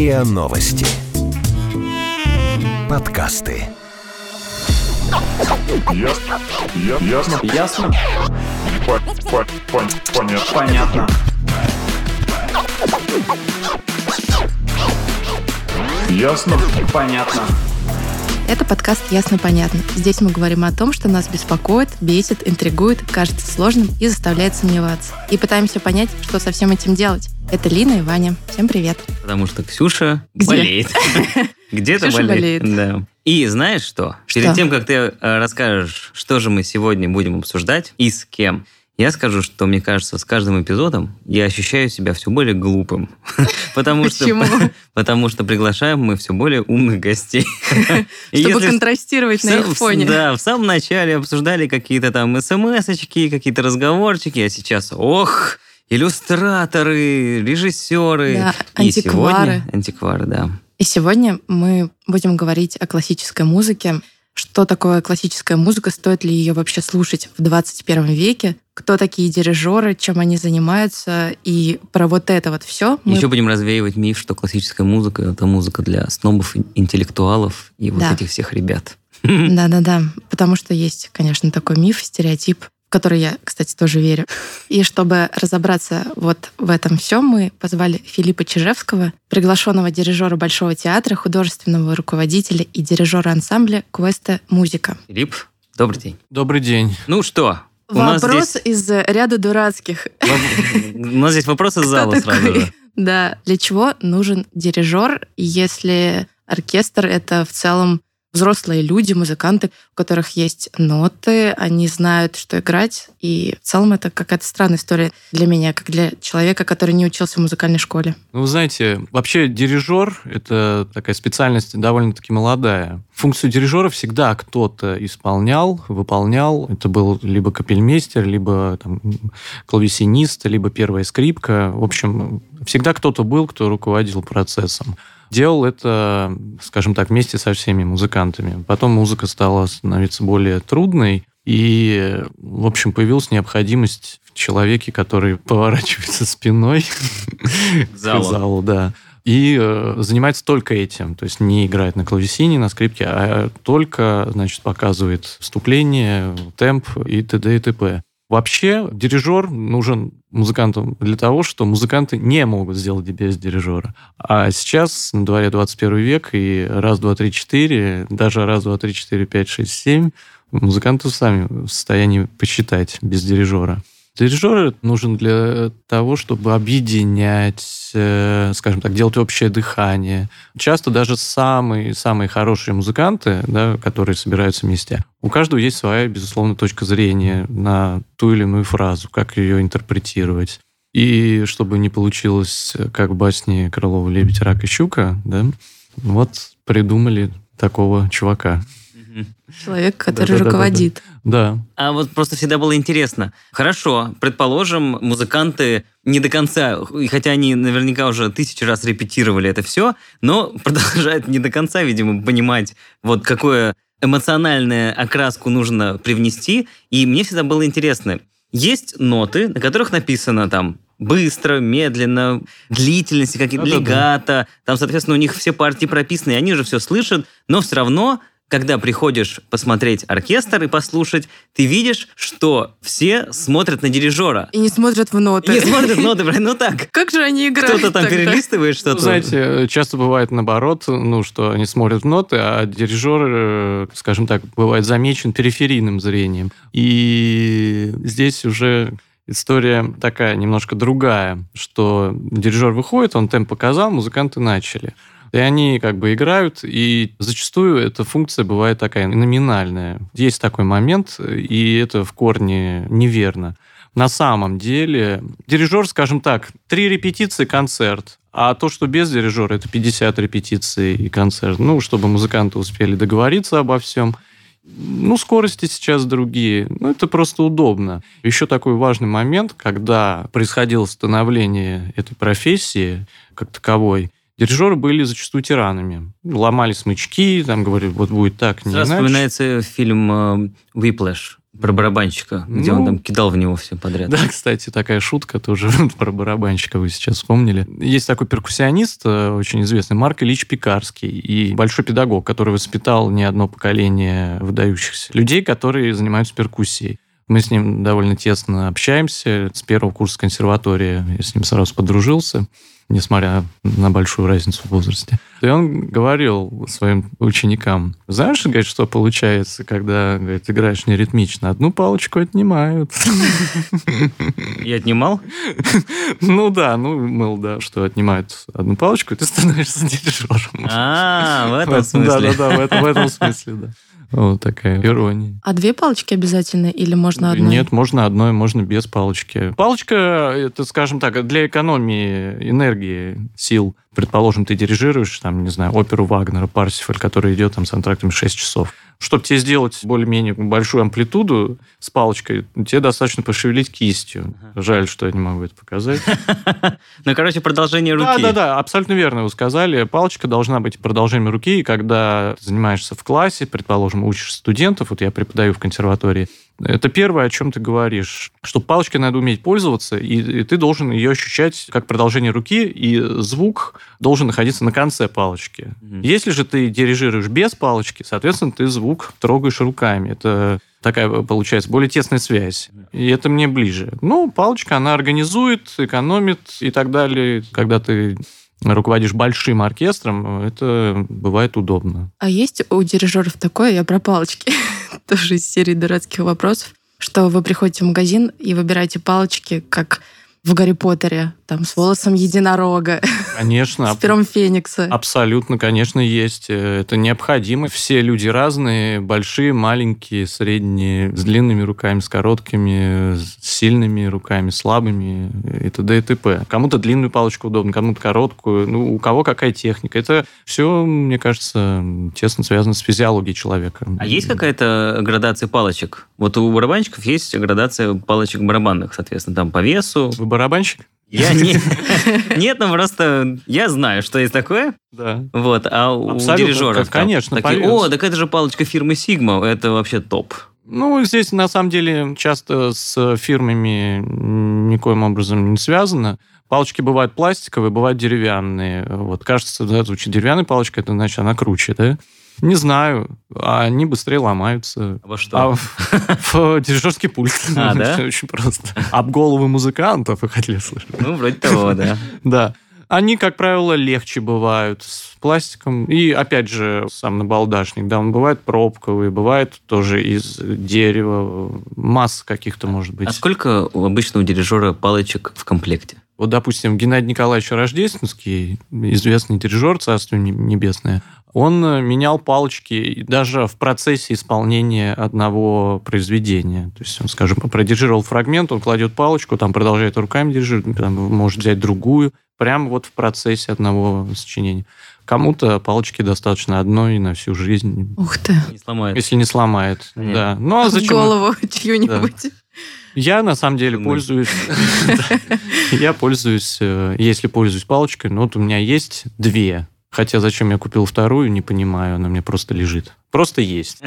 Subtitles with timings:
[0.00, 0.86] РИА Новости.
[2.88, 3.66] Подкасты.
[5.92, 6.40] Ясно.
[7.02, 7.40] Ясно.
[7.42, 7.92] Ясно?
[8.86, 8.98] По-
[9.30, 10.54] по- пон- Понятно.
[10.54, 11.06] Понятно.
[16.08, 16.58] Ясно.
[16.94, 17.42] Понятно.
[18.50, 19.78] Это подкаст «Ясно-понятно».
[19.94, 25.14] Здесь мы говорим о том, что нас беспокоит, бесит, интригует, кажется сложным и заставляет сомневаться.
[25.30, 27.28] И пытаемся понять, что со всем этим делать.
[27.52, 28.34] Это Лина и Ваня.
[28.48, 28.98] Всем привет.
[29.22, 30.46] Потому что Ксюша Где?
[30.46, 30.88] болеет.
[31.70, 32.74] Где-то болеет.
[32.74, 33.06] Да.
[33.24, 34.16] И знаешь что?
[34.26, 34.40] Что?
[34.40, 38.66] Перед тем, как ты э, расскажешь, что же мы сегодня будем обсуждать и с кем,
[39.00, 43.08] я скажу, что, мне кажется, с каждым эпизодом я ощущаю себя все более глупым.
[43.74, 44.44] Потому что, Почему?
[44.94, 47.46] потому что приглашаем мы все более умных гостей.
[48.30, 50.04] И Чтобы контрастировать на их фоне.
[50.04, 55.58] Да, в самом начале обсуждали какие-то там смс-очки, какие-то разговорчики, а сейчас, ох,
[55.88, 58.34] иллюстраторы, режиссеры.
[58.34, 59.62] Да, И антиквары.
[59.62, 60.50] сегодня- антиквары, да.
[60.78, 64.00] И сегодня мы будем говорить о классической музыке.
[64.34, 65.90] Что такое классическая музыка?
[65.90, 68.56] Стоит ли ее вообще слушать в 21 веке?
[68.80, 69.94] Кто такие дирижеры?
[69.94, 71.36] Чем они занимаются?
[71.44, 75.44] И про вот это вот все мы Еще будем развеивать миф, что классическая музыка это
[75.44, 78.14] музыка для снобов, интеллектуалов и вот Да.
[78.14, 78.96] этих всех ребят.
[79.22, 84.24] Да-да-да, потому что есть, конечно, такой миф, стереотип, в который я, кстати, тоже верю.
[84.70, 91.14] И чтобы разобраться вот в этом всем, мы позвали Филиппа Чижевского, приглашенного дирижера Большого театра,
[91.16, 94.96] художественного руководителя и дирижера ансамбля Квеста Музыка.
[95.06, 95.34] Филипп,
[95.76, 96.16] добрый день.
[96.30, 96.96] Добрый день.
[97.06, 100.06] Ну что, Вопрос здесь, из ряда дурацких.
[100.94, 102.60] у нас здесь вопрос из Кто зала сразу такой?
[102.60, 102.72] же.
[102.96, 108.02] Да, для чего нужен дирижер, если оркестр— это в целом
[108.32, 114.10] взрослые люди, музыканты, у которых есть ноты, они знают, что играть, и в целом это
[114.10, 118.14] какая-то странная история для меня, как для человека, который не учился в музыкальной школе.
[118.32, 123.02] Ну, вы знаете, вообще дирижер– это такая специальность довольно-таки молодая.
[123.12, 126.66] Функцию дирижера всегда кто-то исполнял, выполнял.
[126.68, 129.00] Это был либо капельмейстер, либо там,
[129.66, 131.70] клавесинист, либо первая скрипка.
[131.74, 134.96] В общем, всегда кто-то был, кто руководил процессом.
[135.30, 138.62] Делал это, скажем так, вместе со всеми музыкантами.
[138.64, 146.26] Потом музыка стала становиться более трудной, и, в общем, появилась необходимость в человеке, который поворачивается
[146.26, 146.84] спиной
[147.92, 148.24] К залу.
[148.24, 148.92] к залу, да.
[149.24, 151.14] И э, занимается только этим.
[151.14, 157.22] То есть не играет на клавесине, на скрипке, а только, значит, показывает вступление, темп и
[157.22, 157.56] т.д.
[157.56, 158.02] и т.п.
[158.30, 163.92] Вообще, дирижер нужен музыкантам для того, что музыканты не могут сделать без дирижера.
[164.18, 168.94] А сейчас на дворе 21 век, и раз, два, три, четыре, даже раз, два, три,
[168.94, 170.10] четыре, пять, шесть, семь,
[170.52, 173.82] музыканты сами в состоянии посчитать без дирижера.
[174.16, 180.28] Дирижер нужен для того, чтобы объединять, э, скажем так, делать общее дыхание.
[180.58, 186.56] Часто даже самые, самые хорошие музыканты, да, которые собираются вместе, у каждого есть своя, безусловно,
[186.56, 190.60] точка зрения на ту или иную фразу, как ее интерпретировать.
[190.92, 195.46] И чтобы не получилось, э, как в басне Крылова «Лебедь, рак и щука», да,
[195.96, 196.30] вот
[196.64, 198.62] придумали такого чувака.
[199.64, 201.02] Человек, который руководит.
[201.24, 203.32] Да, А вот просто всегда было интересно.
[203.52, 206.78] Хорошо, предположим, музыканты не до конца,
[207.10, 212.22] хотя они наверняка уже тысячу раз репетировали это все, но продолжают не до конца, видимо,
[212.22, 216.68] понимать, вот какую эмоциональную окраску нужно привнести.
[216.90, 218.20] И мне всегда было интересно.
[218.52, 223.80] Есть ноты, на которых написано там быстро, медленно, длительности, какие-то Да-да-да.
[223.80, 224.46] легато.
[224.64, 228.20] Там, соответственно, у них все партии прописаны, и они же все слышат, но все равно
[228.50, 234.48] когда приходишь посмотреть оркестр и послушать, ты видишь, что все смотрят на дирижера.
[234.52, 235.52] И не смотрят в ноты.
[235.52, 236.88] И не смотрят ноты, блин, ну так.
[236.90, 238.16] Как же они играют Кто-то там тогда?
[238.16, 239.00] перелистывает Ну, что-то.
[239.00, 244.42] знаете, часто бывает наоборот, ну, что они смотрят в ноты, а дирижер, э, скажем так,
[244.56, 246.50] бывает замечен периферийным зрением.
[246.72, 248.94] И здесь уже
[249.28, 254.94] история такая немножко другая, что дирижер выходит, он темп показал, музыканты начали.
[255.32, 260.00] И они как бы играют, и зачастую эта функция бывает такая номинальная.
[260.12, 263.56] Есть такой момент, и это в корне неверно.
[263.94, 268.18] На самом деле, дирижер, скажем так, три репетиции, концерт.
[268.32, 271.58] А то, что без дирижера, это 50 репетиций и концерт.
[271.58, 274.14] Ну, чтобы музыканты успели договориться обо всем.
[274.62, 276.68] Ну, скорости сейчас другие.
[276.68, 278.02] Ну, это просто удобно.
[278.22, 284.10] Еще такой важный момент, когда происходило становление этой профессии как таковой,
[284.40, 286.12] дирижеры были зачастую тиранами.
[286.24, 289.02] Ломали смычки, там говорили, вот будет так, не Сразу иначе.
[289.02, 291.36] вспоминается фильм э, «Whiplash».
[291.60, 294.08] Про барабанщика, где Ну, он там кидал в него все подряд.
[294.08, 297.66] Да, кстати, такая шутка тоже про барабанщика вы сейчас вспомнили.
[297.84, 303.24] Есть такой перкуссионист, э, очень известный, Марк Ильич Пекарский, и большой педагог, который воспитал не
[303.24, 306.98] одно поколение выдающихся людей, которые занимаются перкуссией.
[307.28, 309.50] Мы с ним довольно тесно общаемся.
[309.52, 312.46] С первого курса консерватории я с ним сразу подружился,
[312.90, 315.18] несмотря на большую разницу в возрасте.
[315.40, 321.48] И он говорил своим ученикам, знаешь, говорит, что получается, когда говорит, играешь неритмично?
[321.48, 322.92] Одну палочку отнимают.
[324.64, 325.20] И отнимал?
[326.20, 330.66] Ну да, ну, мыл, да, что отнимают одну палочку, и ты становишься дирижером.
[330.70, 332.32] А, в этом смысле.
[332.32, 333.70] да, да, в этом, в этом смысле, да.
[334.12, 335.34] Вот такая ирония.
[335.42, 337.48] А две палочки обязательно или можно одной?
[337.48, 339.54] Нет, можно одной, можно без палочки.
[339.56, 339.94] Палочка,
[340.36, 343.76] это, скажем так, для экономии энергии, сил.
[343.94, 348.36] Предположим, ты дирижируешь, там, не знаю, оперу Вагнера, Парсифаль, который идет там с антрактами 6
[348.36, 348.74] часов.
[349.02, 354.34] Чтобы тебе сделать более-менее большую амплитуду с палочкой, тебе достаточно пошевелить кистью.
[354.54, 356.00] Жаль, что я не могу это показать.
[357.06, 358.22] Ну, короче, продолжение Да, руки.
[358.22, 359.84] да, да, абсолютно верно вы сказали.
[359.84, 365.00] Палочка должна быть продолжением руки, и когда ты занимаешься в классе, предположим, учишь студентов, вот
[365.00, 366.28] я преподаю в консерватории,
[366.64, 370.90] это первое, о чем ты говоришь, что палочкой надо уметь пользоваться, и, и ты должен
[370.90, 375.72] ее ощущать как продолжение руки, и звук должен находиться на конце палочки.
[375.80, 376.02] Мгм.
[376.02, 380.10] Если же ты дирижируешь без палочки, соответственно, ты звук трогаешь руками.
[380.10, 382.70] Это такая получается более тесная связь.
[382.92, 383.92] И это мне ближе.
[384.00, 387.42] Ну, палочка, она организует, экономит и так далее.
[387.52, 388.16] Когда ты
[388.62, 392.10] руководишь большим оркестром, это бывает удобно.
[392.18, 394.52] А есть у дирижеров такое, я про палочки,
[395.06, 400.02] тоже из серии дурацких вопросов, что вы приходите в магазин и выбираете палочки, как
[400.42, 403.00] в Гарри Поттере, там, с волосом единорога,
[403.36, 404.86] Конечно, с пером Феникса.
[404.90, 406.46] абсолютно, конечно, есть.
[406.48, 407.68] Э, Это необходимо.
[407.68, 415.30] Все люди разные, большие, маленькие, средние, с длинными руками, с короткими, с сильными руками, слабыми
[415.62, 415.98] и т.д.
[415.98, 416.42] и т.п.
[416.48, 418.66] Кому-то длинную палочку удобно, кому-то короткую.
[418.68, 419.98] Ну, у кого какая техника.
[419.98, 421.84] Это все, мне кажется,
[422.14, 423.86] тесно связано с физиологией человека.
[423.98, 426.06] А есть какая-то градация палочек?
[426.16, 430.10] Вот у барабанщиков есть градация палочек барабанных, соответственно, там по весу.
[430.16, 430.86] Вы барабанщик?
[431.10, 431.56] Я не...
[432.36, 434.74] Нет, ну просто я знаю, что есть такое.
[434.92, 435.24] Да.
[435.32, 439.44] Вот, а у Абсолютно, дирижеров к- конечно, такие, о, так это же палочка фирмы Sigma,
[439.44, 440.32] это вообще топ.
[440.64, 446.18] Ну, здесь на самом деле часто с фирмами никоим образом не связано.
[446.48, 448.86] Палочки бывают пластиковые, бывают деревянные.
[448.88, 451.98] Вот кажется, да, звучит деревянная палочка, это значит она круче, да?
[452.42, 454.98] Не знаю, а они быстрее ломаются.
[455.02, 455.38] Во что?
[455.38, 457.32] А в, в дирижерский пульт.
[457.56, 457.98] А, да?
[458.02, 458.68] Очень просто.
[458.90, 460.88] Об головы музыкантов вы хотели слышать.
[460.98, 461.96] Ну, вроде того, да.
[462.24, 462.54] Да.
[462.88, 465.84] Они, как правило, легче бывают с пластиком.
[465.84, 472.66] И, опять же, сам набалдашник, да, он бывает пробковый, бывает тоже из дерева, масса каких-то,
[472.66, 473.08] может быть.
[473.08, 475.98] А сколько у обычного дирижера палочек в комплекте?
[476.20, 481.02] Вот, допустим, Геннадий Николаевич Рождественский, известный дирижер, царство не- небесное,
[481.32, 486.70] он э, менял палочки даже в процессе исполнения одного произведения.
[486.76, 491.40] То есть он, скажем, продирижировал фрагмент, он кладет палочку, там продолжает руками дирижировать, там может
[491.40, 494.66] взять другую, прямо вот в процессе одного сочинения.
[495.06, 498.34] Кому-то палочки достаточно одной на всю жизнь, Ух ты.
[498.52, 498.96] Не сломают.
[498.98, 499.90] если не сломает.
[499.94, 500.14] Понятно.
[500.14, 500.36] Да.
[500.38, 500.96] Ну а В зачем?
[500.98, 502.30] голову чью-нибудь.
[502.94, 503.84] Я на самом деле Мы.
[503.84, 504.28] пользуюсь.
[505.72, 509.68] Я пользуюсь, э, если пользуюсь палочкой, ну вот у меня есть две.
[509.92, 512.92] Хотя зачем я купил вторую, не понимаю, она мне просто лежит.
[513.10, 513.82] Просто есть.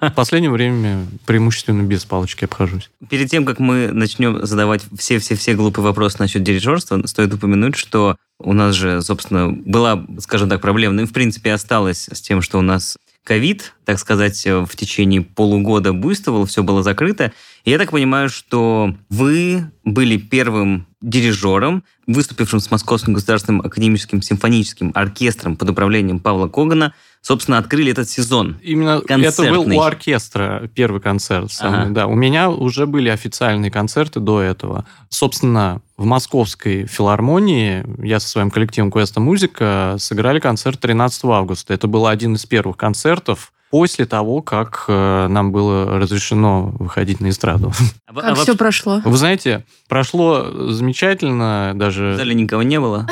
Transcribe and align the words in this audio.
В 0.00 0.10
последнее 0.14 0.50
время 0.50 1.04
преимущественно 1.26 1.82
без 1.82 2.06
палочки 2.06 2.44
обхожусь. 2.46 2.90
Перед 3.10 3.30
тем, 3.30 3.44
как 3.44 3.58
мы 3.58 3.90
начнем 3.92 4.46
задавать 4.46 4.84
все-все-все 4.96 5.52
глупые 5.52 5.84
вопросы 5.84 6.16
насчет 6.18 6.42
дирижерства, 6.42 7.06
стоит 7.06 7.34
упомянуть, 7.34 7.76
что 7.76 8.16
у 8.38 8.54
нас 8.54 8.74
же, 8.74 9.02
собственно, 9.02 9.50
была, 9.50 10.02
скажем 10.18 10.48
так, 10.48 10.62
проблема, 10.62 10.94
ну 10.94 11.02
и 11.02 11.06
в 11.06 11.12
принципе 11.12 11.52
осталась 11.52 12.08
с 12.10 12.22
тем, 12.22 12.40
что 12.40 12.58
у 12.58 12.62
нас 12.62 12.96
ковид, 13.22 13.74
так 13.84 13.98
сказать, 13.98 14.46
в 14.46 14.74
течение 14.74 15.20
полугода 15.20 15.92
буйствовал, 15.92 16.46
все 16.46 16.62
было 16.62 16.82
закрыто. 16.82 17.32
Я 17.64 17.78
так 17.78 17.90
понимаю, 17.90 18.28
что 18.28 18.94
вы 19.08 19.70
были 19.84 20.16
первым 20.16 20.86
дирижером, 21.00 21.84
выступившим 22.06 22.60
с 22.60 22.70
Московским 22.70 23.12
государственным 23.12 23.60
академическим 23.60 24.22
симфоническим 24.22 24.90
оркестром 24.94 25.56
под 25.56 25.70
управлением 25.70 26.18
Павла 26.18 26.48
Когана, 26.48 26.92
собственно, 27.20 27.58
открыли 27.58 27.92
этот 27.92 28.08
сезон. 28.08 28.58
Именно 28.62 28.98
это 28.98 29.06
Концертный. 29.06 29.50
был 29.50 29.76
у 29.76 29.82
оркестра 29.82 30.68
первый 30.74 31.00
концерт. 31.00 31.52
самый, 31.52 31.82
Ага. 31.82 31.90
Да, 31.90 32.06
у 32.06 32.14
меня 32.14 32.50
уже 32.50 32.86
были 32.86 33.10
официальные 33.10 33.70
концерты 33.70 34.18
до 34.20 34.40
этого. 34.40 34.86
Собственно, 35.08 35.82
в 35.96 36.04
Московской 36.04 36.86
филармонии 36.86 37.84
я 38.04 38.18
со 38.18 38.28
своим 38.28 38.50
коллективом 38.50 38.90
Квеста 38.90 39.20
Музыка 39.20 39.96
сыграли 39.98 40.40
концерт 40.40 40.80
13 40.80 41.24
августа. 41.24 41.74
Это 41.74 41.86
был 41.86 42.06
один 42.06 42.34
из 42.34 42.46
первых 42.46 42.76
концертов 42.76 43.52
после 43.70 44.06
того, 44.06 44.42
как 44.42 44.84
э, 44.88 45.26
нам 45.28 45.52
было 45.52 45.98
разрешено 45.98 46.72
выходить 46.78 47.20
на 47.20 47.28
эстраду. 47.28 47.72
А 48.06 48.12
а 48.12 48.14
Как 48.14 48.24
вообще 48.24 48.42
все 48.42 48.56
прошло? 48.56 49.02
Вы 49.04 49.16
знаете, 49.16 49.64
прошло 49.88 50.70
замечательно, 50.70 51.72
в 51.74 51.78
даже 51.78 52.16
зале 52.16 52.34
никого 52.34 52.62
не 52.62 52.80
было. 52.80 53.06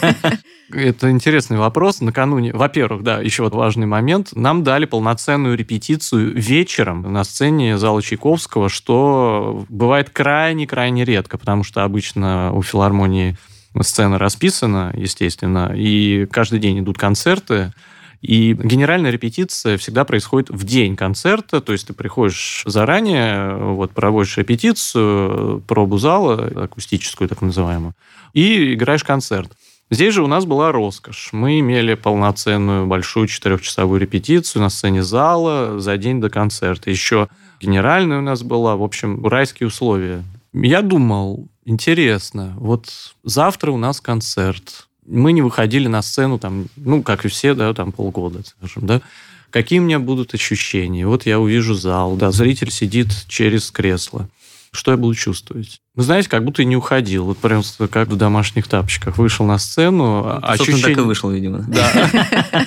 это 0.72 1.10
интересный 1.10 1.58
вопрос. 1.58 2.00
Накануне, 2.00 2.52
во-первых, 2.52 3.02
да, 3.02 3.20
еще 3.20 3.42
вот 3.42 3.54
важный 3.54 3.86
момент, 3.86 4.30
нам 4.34 4.62
дали 4.62 4.86
полноценную 4.86 5.56
репетицию 5.56 6.34
вечером 6.34 7.12
на 7.12 7.24
сцене 7.24 7.78
зала 7.78 8.02
Чайковского, 8.02 8.68
что 8.68 9.64
бывает 9.68 10.10
крайне-крайне 10.10 11.04
редко, 11.04 11.38
потому 11.38 11.64
что 11.64 11.84
обычно 11.84 12.52
у 12.52 12.62
филармонии 12.62 13.36
сцена 13.80 14.18
расписана, 14.18 14.92
естественно, 14.94 15.72
и 15.74 16.26
каждый 16.26 16.58
день 16.58 16.80
идут 16.80 16.98
концерты, 16.98 17.72
И 18.22 18.54
генеральная 18.54 19.10
репетиция 19.10 19.76
всегда 19.76 20.04
происходит 20.04 20.48
в 20.48 20.64
день 20.64 20.94
концерта, 20.94 21.60
то 21.60 21.72
есть 21.72 21.88
ты 21.88 21.92
приходишь 21.92 22.62
заранее, 22.66 23.56
вот 23.56 23.90
проводишь 23.90 24.38
репетицию, 24.38 25.60
пробу 25.66 25.98
зала, 25.98 26.50
акустическую 26.64 27.28
так 27.28 27.42
называемую, 27.42 27.94
и 28.32 28.74
играешь 28.74 29.02
концерт. 29.02 29.50
Здесь 29.90 30.14
же 30.14 30.22
у 30.22 30.28
нас 30.28 30.46
была 30.46 30.72
роскошь. 30.72 31.30
Мы 31.32 31.60
имели 31.60 31.94
полноценную 31.94 32.86
большую 32.86 33.26
четырехчасовую 33.26 34.00
репетицию 34.00 34.62
на 34.62 34.70
сцене 34.70 35.02
зала 35.02 35.80
за 35.80 35.98
день 35.98 36.20
до 36.20 36.30
концерта. 36.30 36.90
Еще 36.90 37.28
генеральная 37.60 38.20
у 38.20 38.22
нас 38.22 38.42
была. 38.42 38.76
В 38.76 38.82
общем, 38.82 39.26
райские 39.26 39.66
условия. 39.66 40.24
Я 40.54 40.80
думал, 40.80 41.48
интересно, 41.66 42.54
вот 42.56 42.88
завтра 43.22 43.70
у 43.72 43.76
нас 43.76 44.00
концерт 44.00 44.88
мы 45.06 45.32
не 45.32 45.42
выходили 45.42 45.88
на 45.88 46.02
сцену, 46.02 46.38
там, 46.38 46.66
ну, 46.76 47.02
как 47.02 47.24
и 47.24 47.28
все, 47.28 47.54
да, 47.54 47.72
там 47.74 47.92
полгода, 47.92 48.42
скажем, 48.44 48.86
да. 48.86 49.00
Какие 49.50 49.80
у 49.80 49.82
меня 49.82 49.98
будут 49.98 50.32
ощущения? 50.32 51.06
Вот 51.06 51.26
я 51.26 51.38
увижу 51.38 51.74
зал, 51.74 52.16
да, 52.16 52.30
зритель 52.30 52.70
сидит 52.70 53.08
через 53.28 53.70
кресло. 53.70 54.28
Что 54.74 54.92
я 54.92 54.96
буду 54.96 55.14
чувствовать? 55.14 55.82
Вы 55.94 56.02
знаете, 56.02 56.30
как 56.30 56.42
будто 56.44 56.62
и 56.62 56.64
не 56.64 56.76
уходил. 56.76 57.26
Вот 57.26 57.36
просто 57.36 57.88
как 57.88 58.08
в 58.08 58.16
домашних 58.16 58.66
тапочках. 58.66 59.18
Вышел 59.18 59.44
на 59.44 59.58
сцену. 59.58 60.22
Ну, 60.22 60.38
ощущение... 60.42 60.82
так 60.82 60.96
и 60.96 61.00
вышел, 61.00 61.30
видимо. 61.30 61.66
Да. 61.68 62.08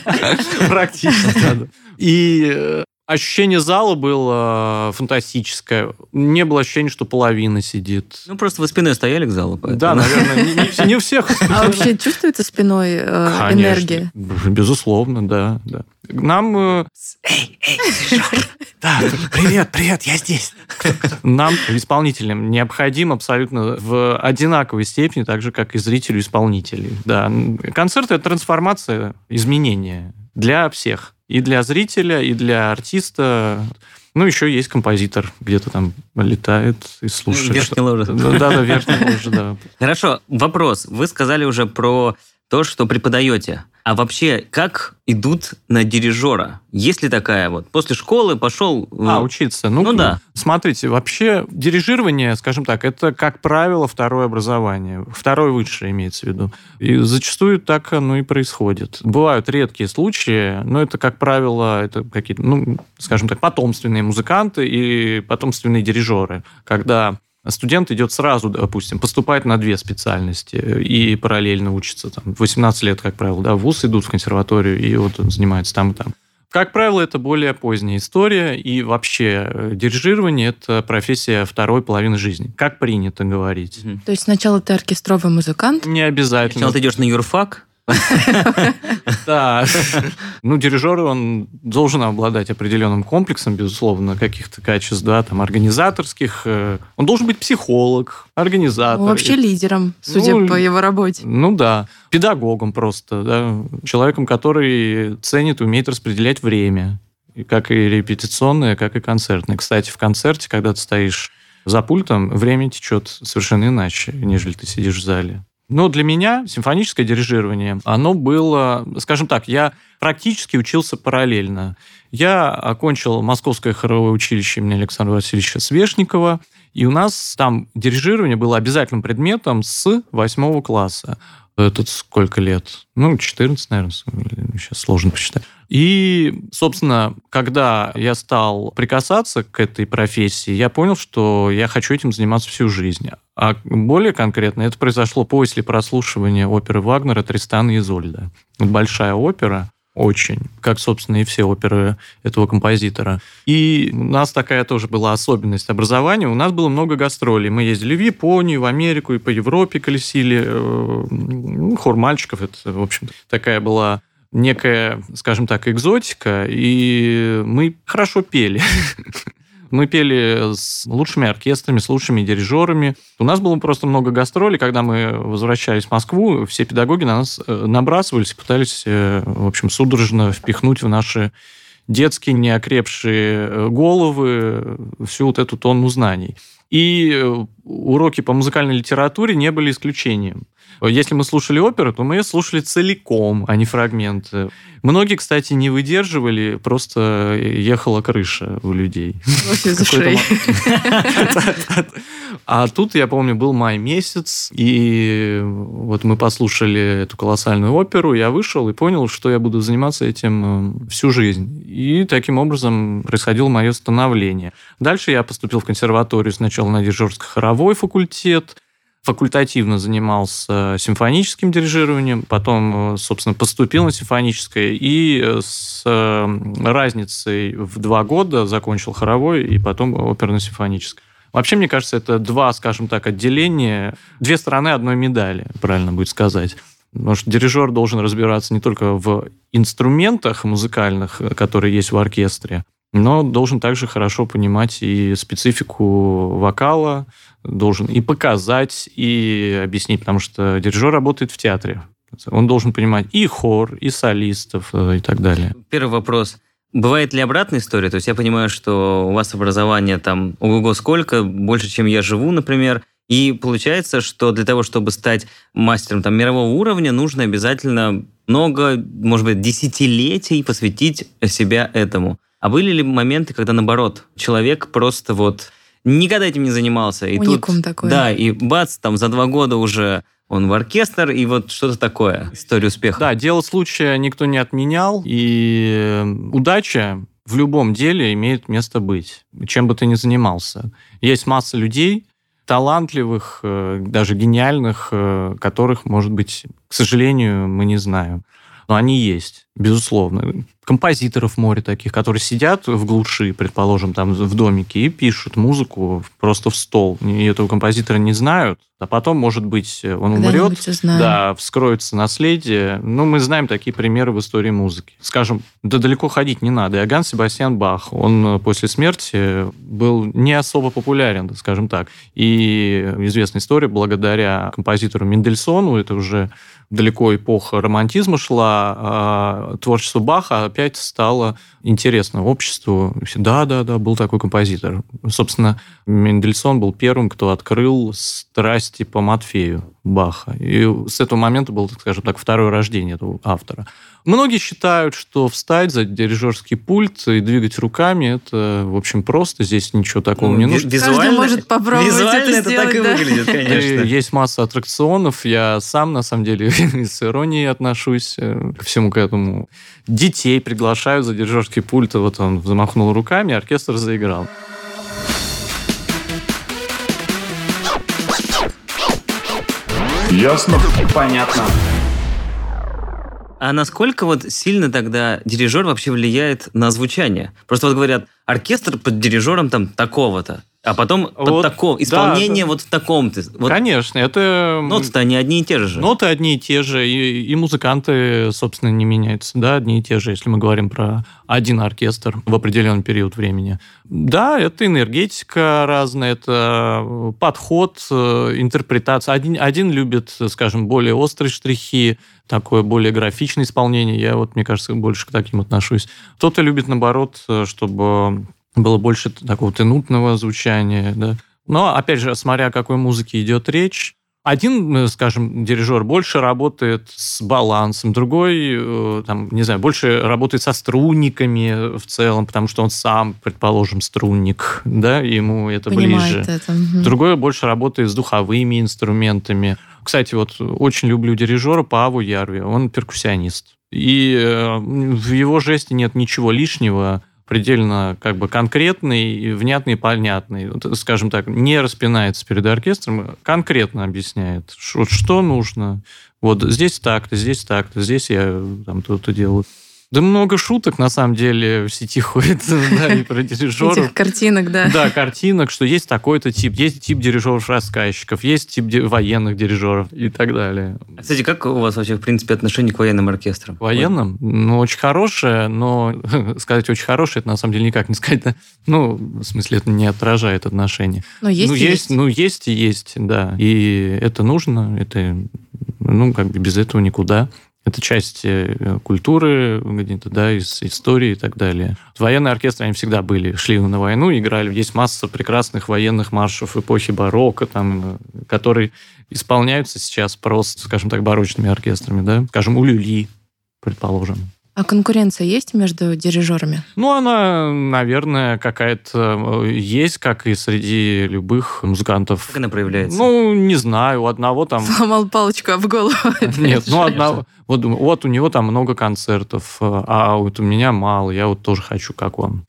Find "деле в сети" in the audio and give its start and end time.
451.16-452.02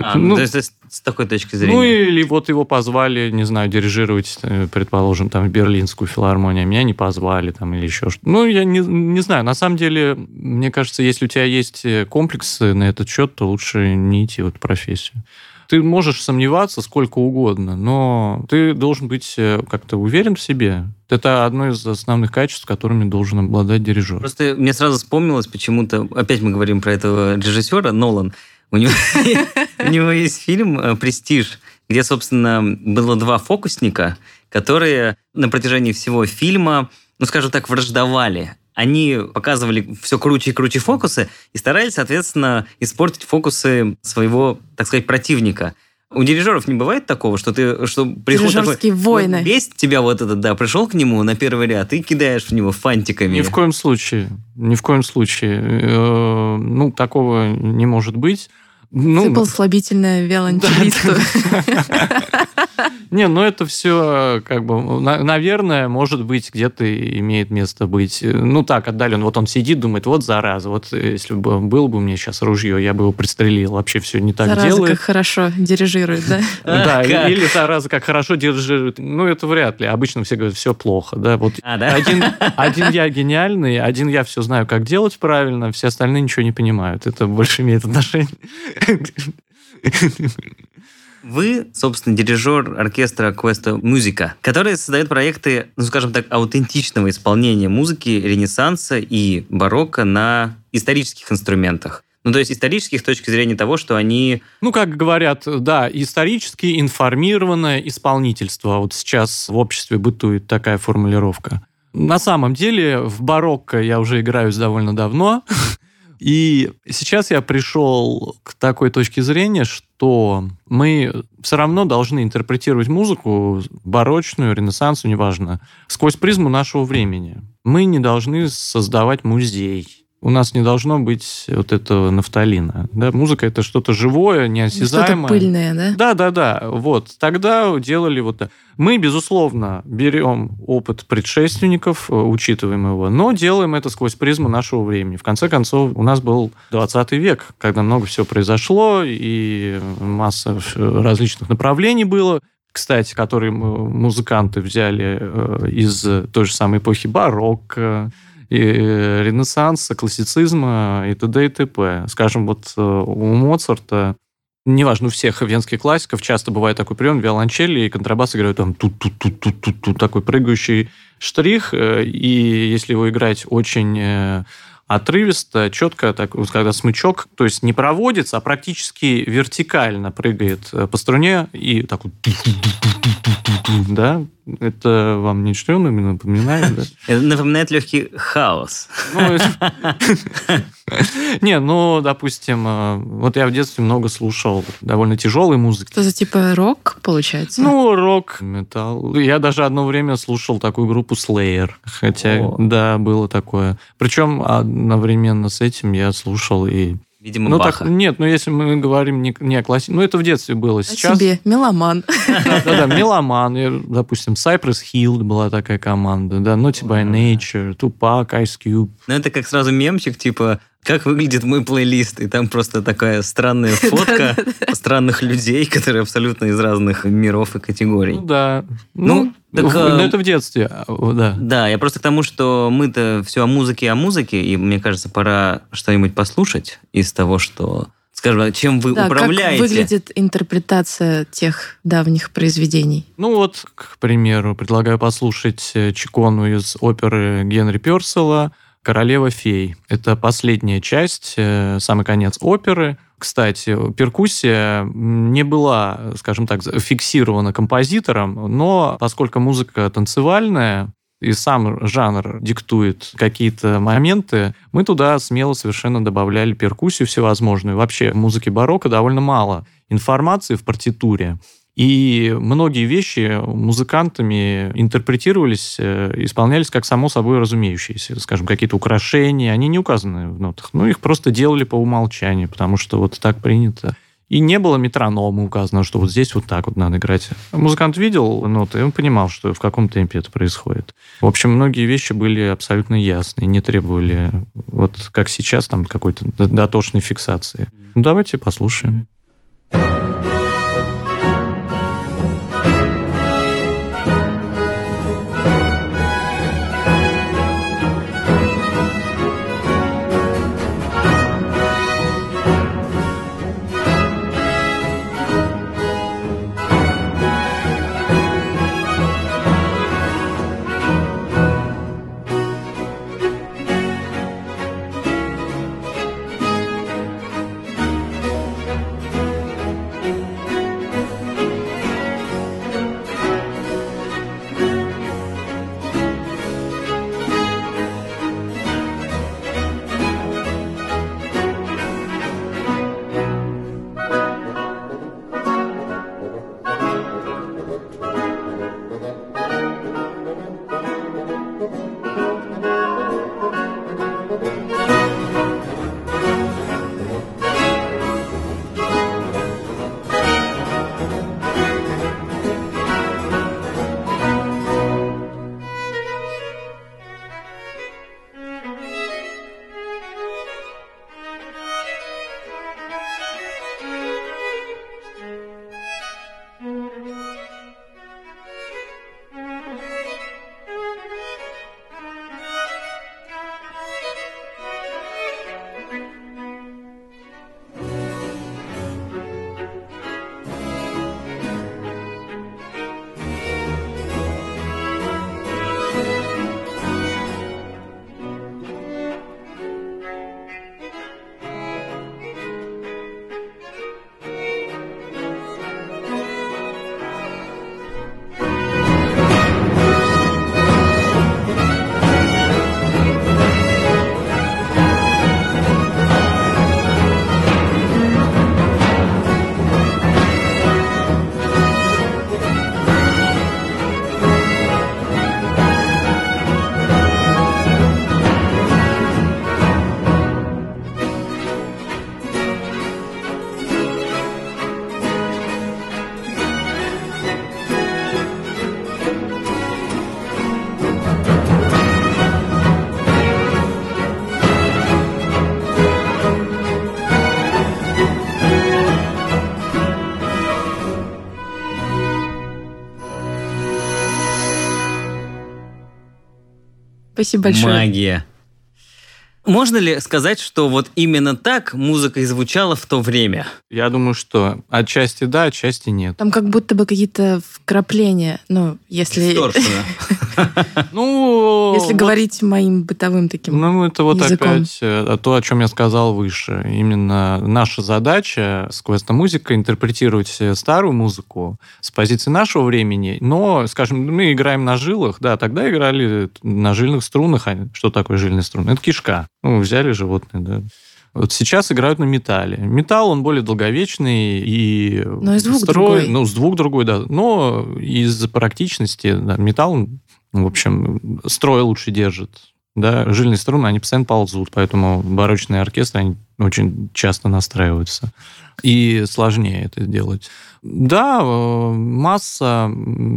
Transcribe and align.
А, 0.00 0.16
ну, 0.16 0.36
то 0.36 0.42
есть 0.42 0.72
с 0.88 1.00
такой 1.00 1.26
точки 1.26 1.56
зрения. 1.56 1.74
Ну, 1.74 1.82
или 1.82 2.22
вот 2.22 2.48
его 2.48 2.64
позвали, 2.64 3.30
не 3.30 3.44
знаю, 3.44 3.68
дирижировать, 3.68 4.38
э, 4.42 4.66
предположим, 4.72 5.30
там, 5.30 5.48
Берлинскую 5.48 6.08
филармонию, 6.08 6.62
а 6.62 6.66
меня 6.66 6.82
не 6.82 6.94
позвали, 6.94 7.50
там, 7.50 7.74
или 7.74 7.84
еще 7.84 8.10
что-то. 8.10 8.28
Ну, 8.28 8.44
я 8.46 8.64
не, 8.64 8.80
не 8.80 9.20
знаю, 9.20 9.44
на 9.44 9.54
самом 9.54 9.76
деле, 9.76 10.14
мне 10.16 10.70
кажется, 10.70 11.02
если 11.02 11.26
у 11.26 11.28
тебя 11.28 11.44
есть 11.44 11.84
э, 11.84 12.06
комплексы 12.06 12.74
на 12.74 12.88
этот 12.88 13.08
счет, 13.08 13.34
то 13.34 13.48
лучше 13.48 13.94
не 13.94 14.24
идти 14.24 14.42
в 14.42 14.48
эту 14.48 14.58
профессию. 14.58 15.22
Ты 15.70 15.80
можешь 15.84 16.20
сомневаться 16.20 16.82
сколько 16.82 17.18
угодно, 17.18 17.76
но 17.76 18.44
ты 18.48 18.74
должен 18.74 19.06
быть 19.06 19.34
э, 19.38 19.62
как-то 19.70 19.98
уверен 19.98 20.34
в 20.34 20.40
себе. 20.40 20.86
Это 21.08 21.46
одно 21.46 21.68
из 21.68 21.86
основных 21.86 22.32
качеств, 22.32 22.66
которыми 22.66 23.08
должен 23.08 23.38
обладать 23.38 23.84
дирижер. 23.84 24.18
Просто 24.18 24.56
мне 24.58 24.72
сразу 24.72 24.98
вспомнилось 24.98 25.46
почему-то, 25.46 26.08
опять 26.16 26.42
мы 26.42 26.50
говорим 26.50 26.80
про 26.80 26.92
этого 26.92 27.36
режиссера, 27.36 27.92
Нолан, 27.92 28.32
у 29.78 29.88
него, 29.88 30.10
есть 30.10 30.42
фильм 30.42 30.78
э, 30.78 30.96
«Престиж», 30.96 31.58
где, 31.88 32.04
собственно, 32.04 32.62
было 32.62 33.16
два 33.16 33.38
фокусника, 33.38 34.16
которые 34.48 35.16
на 35.34 35.48
протяжении 35.48 35.92
всего 35.92 36.24
фильма, 36.26 36.90
ну, 37.18 37.26
скажем 37.26 37.50
так, 37.50 37.68
враждовали. 37.68 38.56
они 38.74 39.18
показывали 39.34 39.94
все 40.00 40.18
круче 40.18 40.50
и 40.50 40.54
круче 40.54 40.78
фокусы 40.78 41.28
и 41.52 41.58
старались, 41.58 41.94
соответственно, 41.94 42.66
испортить 42.78 43.24
фокусы 43.24 43.96
своего, 44.02 44.60
так 44.76 44.86
сказать, 44.86 45.06
противника. 45.06 45.74
У 46.12 46.24
дирижеров 46.24 46.66
не 46.66 46.74
бывает 46.74 47.06
такого, 47.06 47.38
что 47.38 47.52
ты 47.52 47.86
что 47.86 48.04
пришел 48.04 48.50
такой, 48.50 48.90
войны. 48.90 49.38
вот 49.38 49.46
бесит 49.46 49.76
тебя 49.76 50.00
вот 50.00 50.20
этот, 50.20 50.40
да, 50.40 50.56
пришел 50.56 50.88
к 50.88 50.94
нему 50.94 51.22
на 51.22 51.36
первый 51.36 51.68
ряд 51.68 51.92
и 51.92 52.02
кидаешь 52.02 52.46
в 52.46 52.50
него 52.52 52.72
фантиками. 52.72 53.36
Ни 53.36 53.42
в 53.42 53.50
коем 53.50 53.72
случае. 53.72 54.28
Ни 54.56 54.74
в 54.74 54.82
коем 54.82 55.04
случае. 55.04 55.60
Э, 55.62 56.56
Ну, 56.56 56.90
такого 56.90 57.52
не 57.52 57.86
может 57.86 58.16
быть. 58.16 58.50
Ну, 58.90 59.22
Сыпал 59.26 59.46
слабительное 59.46 60.26
виолончелисту. 60.26 61.14
Не, 63.10 63.26
ну 63.28 63.42
это 63.42 63.66
все, 63.66 64.40
как 64.46 64.64
бы, 64.64 65.00
на- 65.00 65.22
наверное, 65.24 65.88
может 65.88 66.24
быть, 66.24 66.50
где-то 66.52 66.84
имеет 67.18 67.50
место 67.50 67.86
быть. 67.86 68.20
Ну 68.22 68.62
так, 68.62 68.86
отдаленно. 68.88 69.24
Вот 69.24 69.36
он 69.36 69.46
сидит, 69.46 69.80
думает, 69.80 70.06
вот 70.06 70.24
зараза, 70.24 70.68
вот 70.68 70.92
если 70.92 71.34
бы 71.34 71.60
было 71.60 71.88
бы 71.88 71.98
у 71.98 72.00
меня 72.00 72.16
сейчас 72.16 72.40
ружье, 72.42 72.82
я 72.82 72.94
бы 72.94 73.02
его 73.04 73.12
пристрелил. 73.12 73.72
Вообще 73.72 73.98
все 73.98 74.20
не 74.20 74.32
так 74.32 74.48
Зараза, 74.48 74.66
делает. 74.68 74.90
как 74.92 75.00
хорошо 75.00 75.50
дирижирует, 75.56 76.22
да? 76.28 76.40
Да, 76.64 77.02
или 77.28 77.44
зараза, 77.46 77.88
как 77.88 78.04
хорошо 78.04 78.36
дирижирует. 78.36 78.98
Ну, 78.98 79.26
это 79.26 79.46
вряд 79.46 79.80
ли. 79.80 79.86
Обычно 79.86 80.22
все 80.24 80.36
говорят, 80.36 80.54
все 80.54 80.74
плохо, 80.74 81.16
да. 81.16 81.36
Вот 81.36 81.54
А, 81.62 81.74
один 82.56 82.90
я 82.90 83.08
гениальный, 83.08 83.80
один 83.80 84.08
я 84.08 84.22
все 84.24 84.42
знаю, 84.42 84.66
как 84.66 84.84
делать 84.84 85.18
правильно, 85.18 85.72
все 85.72 85.88
остальные 85.88 86.22
ничего 86.22 86.42
не 86.42 86.52
понимают. 86.52 87.06
Это 87.06 87.26
больше 87.26 87.62
имеет 87.62 87.84
отношение. 87.84 88.28
Вы, 91.22 91.68
собственно, 91.74 92.16
дирижер 92.16 92.78
оркестра 92.78 93.32
Квеста 93.32 93.76
Музыка, 93.76 94.34
который 94.40 94.76
создает 94.76 95.08
проекты, 95.08 95.66
ну, 95.76 95.84
скажем 95.84 96.12
так, 96.12 96.26
аутентичного 96.30 97.10
исполнения 97.10 97.68
музыки 97.68 98.08
Ренессанса 98.08 98.98
и 98.98 99.44
барокко 99.48 100.04
на 100.04 100.56
исторических 100.72 101.30
инструментах. 101.30 102.04
Ну, 102.22 102.32
то 102.32 102.38
есть 102.38 102.52
исторических 102.52 103.00
с 103.00 103.02
точки 103.02 103.30
зрения 103.30 103.54
того, 103.54 103.76
что 103.76 103.96
они... 103.96 104.42
Ну, 104.60 104.72
как 104.72 104.96
говорят, 104.96 105.44
да, 105.46 105.88
исторически 105.90 106.78
информированное 106.78 107.80
исполнительство. 107.80 108.78
Вот 108.78 108.92
сейчас 108.92 109.48
в 109.48 109.56
обществе 109.56 109.96
бытует 109.96 110.46
такая 110.46 110.76
формулировка. 110.76 111.62
На 111.92 112.18
самом 112.18 112.54
деле 112.54 112.98
в 113.00 113.22
барокко 113.22 113.80
я 113.80 114.00
уже 114.00 114.20
играюсь 114.20 114.56
довольно 114.56 114.94
давно. 114.94 115.42
И 116.20 116.70
сейчас 116.86 117.30
я 117.30 117.40
пришел 117.40 118.36
к 118.42 118.54
такой 118.54 118.90
точке 118.90 119.22
зрения, 119.22 119.64
что 119.64 120.44
мы 120.66 121.24
все 121.42 121.56
равно 121.56 121.86
должны 121.86 122.22
интерпретировать 122.22 122.88
музыку, 122.88 123.62
барочную, 123.84 124.54
ренессансу, 124.54 125.08
неважно, 125.08 125.60
сквозь 125.88 126.16
призму 126.16 126.50
нашего 126.50 126.84
времени. 126.84 127.40
Мы 127.64 127.86
не 127.86 127.98
должны 127.98 128.48
создавать 128.48 129.24
музей. 129.24 129.99
У 130.22 130.28
нас 130.28 130.52
не 130.52 130.62
должно 130.62 131.00
быть 131.00 131.46
вот 131.48 131.72
этого 131.72 132.10
нафталина. 132.10 132.88
Да? 132.92 133.10
Музыка 133.10 133.46
это 133.46 133.62
что-то 133.62 133.94
живое, 133.94 134.40
Что-то 134.40 134.52
неосязаемое. 134.52 135.28
пыльное, 135.28 135.74
да? 135.74 135.94
Да, 135.96 136.14
да, 136.14 136.30
да. 136.30 136.68
Вот. 136.70 137.08
Тогда 137.18 137.74
делали 137.78 138.20
вот 138.20 138.38
так. 138.38 138.50
Мы, 138.76 138.98
безусловно, 138.98 139.80
берем 139.86 140.58
опыт 140.66 141.06
предшественников, 141.06 142.10
э, 142.10 142.14
учитываем 142.14 142.86
его, 142.86 143.08
но 143.08 143.32
делаем 143.32 143.74
это 143.74 143.88
сквозь 143.88 144.14
призму 144.14 144.50
нашего 144.50 144.82
времени. 144.82 145.16
В 145.16 145.22
конце 145.22 145.48
концов, 145.48 145.92
у 145.94 146.02
нас 146.02 146.20
был 146.20 146.50
20 146.70 147.12
век, 147.12 147.46
когда 147.56 147.82
много 147.82 148.04
всего 148.04 148.26
произошло, 148.26 149.02
и 149.04 149.80
масса 150.00 150.60
различных 150.76 151.48
направлений 151.48 152.04
было 152.04 152.40
кстати, 152.72 153.14
которые 153.14 153.50
музыканты 153.50 154.60
взяли 154.60 155.18
э, 155.20 155.68
из 155.70 156.06
той 156.32 156.44
же 156.44 156.54
самой 156.54 156.78
эпохи 156.78 157.08
барокко, 157.08 158.12
э, 158.50 159.22
ренессанса, 159.22 159.94
классицизма 159.94 161.06
и 161.08 161.14
т.д. 161.14 161.46
и 161.46 161.48
т.п. 161.48 162.04
Скажем, 162.08 162.46
вот 162.46 162.72
э, 162.76 162.80
у 162.80 163.34
Моцарта 163.34 164.16
неважно, 164.66 165.08
у 165.08 165.10
всех 165.10 165.42
венских 165.42 165.80
классиков 165.80 166.22
часто 166.22 166.50
бывает 166.50 166.76
такой 166.76 166.96
прием, 166.96 167.20
виолончели 167.20 167.80
и 167.80 167.88
контрабас 167.88 168.36
играют 168.36 168.58
там 168.58 168.74
тут 168.74 168.98
тут 168.98 169.18
тут 169.18 169.40
тут 169.40 169.60
тут 169.60 169.80
тут 169.80 169.98
такой 169.98 170.22
прыгающий 170.22 170.90
штрих, 171.18 171.72
э, 171.72 172.04
и 172.04 172.68
если 172.70 172.92
его 172.92 173.08
играть 173.08 173.44
очень 173.48 174.44
отрывисто, 174.90 175.70
четко, 175.70 176.12
так, 176.12 176.34
вот 176.34 176.50
когда 176.50 176.72
смычок, 176.72 177.28
то 177.36 177.44
есть 177.44 177.62
не 177.62 177.72
проводится, 177.72 178.38
а 178.38 178.40
практически 178.40 179.22
вертикально 179.24 180.10
прыгает 180.10 180.68
э, 180.72 180.88
по 180.88 180.96
струне 180.96 181.46
и 181.52 181.82
так 181.82 182.02
вот 182.02 182.12
да, 183.88 184.26
это 184.58 185.16
вам 185.20 185.44
не 185.44 186.00
напоминает, 186.00 186.74
да? 186.74 186.82
Это 187.06 187.22
напоминает 187.22 187.70
легкий 187.70 188.10
хаос. 188.16 188.88
Это- 190.90 191.08
Не, 191.44 191.58
ну, 191.60 192.00
допустим, 192.02 192.64
э, 192.66 192.96
вот 192.96 193.36
я 193.36 193.46
в 193.46 193.52
детстве 193.52 193.84
много 193.84 194.08
слушал 194.08 194.64
довольно 194.80 195.16
тяжелой 195.16 195.56
музыки. 195.56 195.90
Что 195.92 196.02
за 196.02 196.12
типа 196.12 196.54
рок, 196.54 196.98
получается? 197.02 197.62
Ну, 197.62 197.94
рок, 197.94 198.40
металл. 198.40 199.14
Я 199.16 199.38
даже 199.38 199.64
одно 199.64 199.86
время 199.86 200.16
слушал 200.16 200.58
такую 200.58 200.86
группу 200.86 201.14
Slayer. 201.14 201.70
Хотя, 201.84 202.38
О. 202.40 202.56
да, 202.58 202.98
было 202.98 203.28
такое. 203.28 203.78
Причем 203.98 204.42
одновременно 204.42 205.48
с 205.48 205.60
этим 205.60 205.92
я 205.92 206.12
слушал 206.12 206.66
и... 206.66 206.96
Видимо, 207.20 207.50
Ну, 207.50 207.58
Баха. 207.58 207.80
так, 207.84 207.88
нет, 207.90 208.18
ну, 208.18 208.24
если 208.24 208.48
мы 208.50 208.78
говорим 208.78 209.20
не, 209.20 209.36
не 209.40 209.56
о 209.56 209.62
классе... 209.62 209.92
Ну, 209.92 210.00
это 210.00 210.16
в 210.16 210.22
детстве 210.22 210.54
было. 210.54 210.80
О 210.80 210.82
Сейчас... 210.82 211.18
тебе, 211.18 211.38
меломан. 211.44 212.02
Да-да, 212.64 212.86
Меломан, 212.86 213.54
и, 213.58 213.82
допустим, 213.88 214.32
Cypress 214.32 214.78
Hill 214.94 215.18
была 215.22 215.50
такая 215.50 215.78
команда, 215.78 216.40
да, 216.40 216.54
Naughty 216.54 216.82
by 216.86 217.04
Nature, 217.04 217.76
Tupac, 217.76 218.30
Ice 218.30 218.56
Cube. 218.64 218.88
Ну, 219.06 219.14
это 219.14 219.28
как 219.30 219.46
сразу 219.46 219.70
мемчик, 219.70 220.16
типа, 220.16 220.60
как 220.82 221.04
выглядит 221.04 221.44
мой 221.44 221.62
плейлист, 221.64 222.20
и 222.20 222.26
там 222.26 222.48
просто 222.48 222.80
такая 222.82 223.22
странная 223.22 223.72
фотка 223.74 224.34
странных 224.72 225.22
людей, 225.22 225.66
которые 225.66 226.02
абсолютно 226.02 226.46
из 226.46 226.58
разных 226.58 227.04
миров 227.04 227.54
и 227.56 227.60
категорий. 227.60 228.14
Ну, 228.14 228.22
да. 228.22 228.64
Ну, 228.94 229.34
Ну, 229.52 229.62
так, 229.62 229.64
в- 229.66 229.74
ну, 229.74 230.00
это 230.00 230.16
в 230.16 230.22
детстве, 230.22 230.66
а, 230.70 231.12
да. 231.12 231.36
Да, 231.38 231.68
я 231.68 231.76
просто 231.78 231.98
к 231.98 232.02
тому, 232.02 232.22
что 232.22 232.70
мы-то 232.72 233.22
все 233.26 233.42
о 233.42 233.46
музыке 233.46 233.90
о 233.90 233.94
музыке, 233.94 234.42
и 234.42 234.56
мне 234.56 234.80
кажется, 234.80 235.08
пора 235.10 235.62
что-нибудь 235.72 236.14
послушать 236.14 236.78
из 236.92 237.12
того, 237.12 237.38
что, 237.38 237.88
скажем, 238.12 238.52
чем 238.52 238.80
вы 238.80 238.94
Да, 238.94 239.02
как 239.02 239.10
управляете. 239.12 239.60
выглядит 239.62 240.10
интерпретация 240.14 241.26
тех 241.30 241.76
давних 241.84 242.30
произведений? 242.30 243.04
Ну 243.16 243.34
вот, 243.36 243.64
к 243.74 243.98
примеру, 243.98 244.54
предлагаю 244.56 244.98
послушать 244.98 245.72
э, 245.74 245.92
Чикону 245.92 246.46
из 246.46 246.76
оперы 246.80 247.42
Генри 247.44 247.78
Персела 247.78 248.52
«Королева 248.82 249.30
фей». 249.30 249.76
Это 249.88 250.16
последняя 250.16 250.80
часть, 250.80 251.34
э, 251.36 251.78
самый 251.80 252.04
конец 252.04 252.38
оперы. 252.40 252.96
Кстати, 253.18 253.76
перкуссия 253.92 254.84
не 254.84 255.42
была, 255.42 256.12
скажем 256.16 256.46
так, 256.46 256.62
фиксирована 256.62 257.52
композитором, 257.52 258.56
но 258.56 258.96
поскольку 258.98 259.40
музыка 259.40 259.90
танцевальная, 259.90 260.92
и 261.20 261.32
сам 261.32 261.86
жанр 261.86 262.38
диктует 262.40 263.12
какие-то 263.16 263.78
моменты, 263.78 264.54
мы 264.72 264.84
туда 264.84 265.18
смело 265.18 265.52
совершенно 265.52 266.02
добавляли 266.02 266.54
перкуссию 266.54 267.06
всевозможную. 267.06 267.76
Вообще 267.76 268.12
в 268.12 268.16
музыке 268.16 268.50
барокко 268.50 268.88
довольно 268.88 269.20
мало 269.20 269.66
информации 269.90 270.54
в 270.54 270.64
партитуре. 270.64 271.38
И 271.80 272.36
многие 272.38 272.84
вещи 272.84 273.40
музыкантами 273.42 274.70
интерпретировались, 274.74 275.76
э, 275.78 276.12
исполнялись 276.18 276.68
как 276.68 276.84
само 276.84 277.08
собой 277.08 277.38
разумеющиеся. 277.38 278.20
Скажем, 278.20 278.46
какие-то 278.46 278.76
украшения, 278.76 279.50
они 279.50 279.66
не 279.68 279.78
указаны 279.78 280.28
в 280.28 280.38
нотах. 280.38 280.74
Ну, 280.74 280.84
их 280.84 281.00
просто 281.00 281.30
делали 281.30 281.64
по 281.64 281.76
умолчанию, 281.76 282.50
потому 282.50 282.76
что 282.76 282.98
вот 282.98 283.18
так 283.18 283.38
принято. 283.38 283.96
И 284.28 284.40
не 284.40 284.58
было 284.58 284.76
метронома 284.76 285.42
указано, 285.42 285.82
что 285.82 285.98
вот 285.98 286.10
здесь 286.10 286.34
вот 286.34 286.44
так 286.44 286.66
вот 286.66 286.76
надо 286.76 286.98
играть. 286.98 287.30
Музыкант 287.52 287.96
видел 287.96 288.46
ноты, 288.46 288.80
и 288.80 288.82
он 288.82 288.92
понимал, 288.92 289.30
что 289.30 289.54
в 289.54 289.58
каком 289.58 289.88
темпе 289.88 290.18
это 290.18 290.30
происходит. 290.30 290.94
В 291.22 291.26
общем, 291.26 291.52
многие 291.52 291.86
вещи 291.86 292.12
были 292.12 292.42
абсолютно 292.42 293.02
ясны, 293.02 293.46
не 293.46 293.62
требовали, 293.62 294.30
вот 294.66 295.08
как 295.12 295.30
сейчас, 295.30 295.66
там 295.66 295.86
какой-то 295.86 296.26
дотошной 296.36 297.00
фиксации. 297.00 297.68
Ну, 297.94 298.02
давайте 298.02 298.36
послушаем. 298.36 299.06
Спасибо 457.20 457.44
большое. 457.44 457.74
Магия. 457.74 458.24
Можно 459.44 459.76
ли 459.76 460.00
сказать, 460.00 460.40
что 460.40 460.70
вот 460.70 460.90
именно 460.96 461.36
так 461.36 461.74
музыка 461.74 462.20
и 462.20 462.24
звучала 462.24 462.76
в 462.76 462.86
то 462.86 463.02
время? 463.02 463.46
Я 463.68 463.90
думаю, 463.90 464.14
что 464.14 464.60
отчасти 464.70 465.24
да, 465.24 465.44
отчасти 465.44 465.90
нет. 465.90 466.16
Там 466.16 466.30
как 466.30 466.48
будто 466.48 466.74
бы 466.74 466.86
какие-то 466.86 467.42
вкрапления, 467.46 468.40
ну, 468.48 468.78
если... 468.88 469.20
Дисторшена. 469.20 469.84
Ну, 470.92 471.72
Если 471.74 471.92
вот, 471.92 471.96
говорить 472.00 472.42
моим 472.42 472.84
бытовым 472.84 473.28
таким 473.28 473.58
Ну, 473.60 473.84
это 473.84 474.04
вот 474.04 474.18
языком. 474.18 474.50
опять 474.52 474.78
э, 474.80 475.18
то, 475.22 475.34
о 475.34 475.42
чем 475.42 475.60
я 475.60 475.68
сказал 475.68 476.14
выше. 476.14 476.66
Именно 476.72 477.38
наша 477.46 477.82
задача 477.82 478.68
с 478.70 478.82
квест-музыкой 478.82 479.56
интерпретировать 479.56 480.36
э, 480.40 480.54
старую 480.54 480.92
музыку 480.92 481.56
с 481.80 481.90
позиции 481.90 482.30
нашего 482.30 482.64
времени, 482.64 483.18
но, 483.20 483.66
скажем, 483.66 484.04
мы 484.04 484.32
играем 484.32 484.64
на 484.64 484.76
жилах, 484.76 485.16
да, 485.20 485.36
тогда 485.36 485.68
играли 485.70 486.30
на 486.42 486.74
жильных 486.74 487.04
струнах. 487.04 487.46
А 487.48 487.56
Что 487.72 487.90
такое 487.90 488.18
жильные 488.18 488.42
струны? 488.42 488.70
Это 488.70 488.80
кишка. 488.80 489.26
Ну, 489.42 489.60
взяли 489.60 489.92
животное, 489.92 490.40
да. 490.42 490.62
Вот 491.12 491.32
сейчас 491.32 491.72
играют 491.72 491.98
на 491.98 492.04
металле. 492.04 492.56
Металл, 492.58 493.10
он 493.10 493.24
более 493.24 493.42
долговечный 493.42 494.38
и... 494.38 495.02
Но 495.04 495.34
и 495.34 495.38
звук 495.40 495.62
строй- 495.62 495.72
другой. 495.74 496.08
Ну, 496.08 496.24
звук 496.24 496.54
другой, 496.54 496.84
да. 496.84 497.02
Но 497.08 497.66
из 497.80 498.28
практичности 498.28 499.12
да, 499.14 499.36
металл, 499.36 499.88
в 500.32 500.46
общем, 500.46 501.20
строй 501.26 501.62
лучше 501.62 501.90
держит. 501.90 502.52
Да, 502.76 503.12
жильные 503.12 503.36
струны, 503.36 503.66
они 503.66 503.80
постоянно 503.80 504.04
ползут, 504.04 504.50
поэтому 504.52 505.02
барочные 505.02 505.60
оркестры, 505.60 506.00
они 506.00 506.16
очень 506.38 506.88
часто 506.94 507.28
настраиваются. 507.28 508.12
И 508.62 509.04
сложнее 509.06 509.64
это 509.64 509.82
сделать. 509.84 510.30
Да, 510.62 511.20
э, 511.22 511.72
масса 511.72 512.70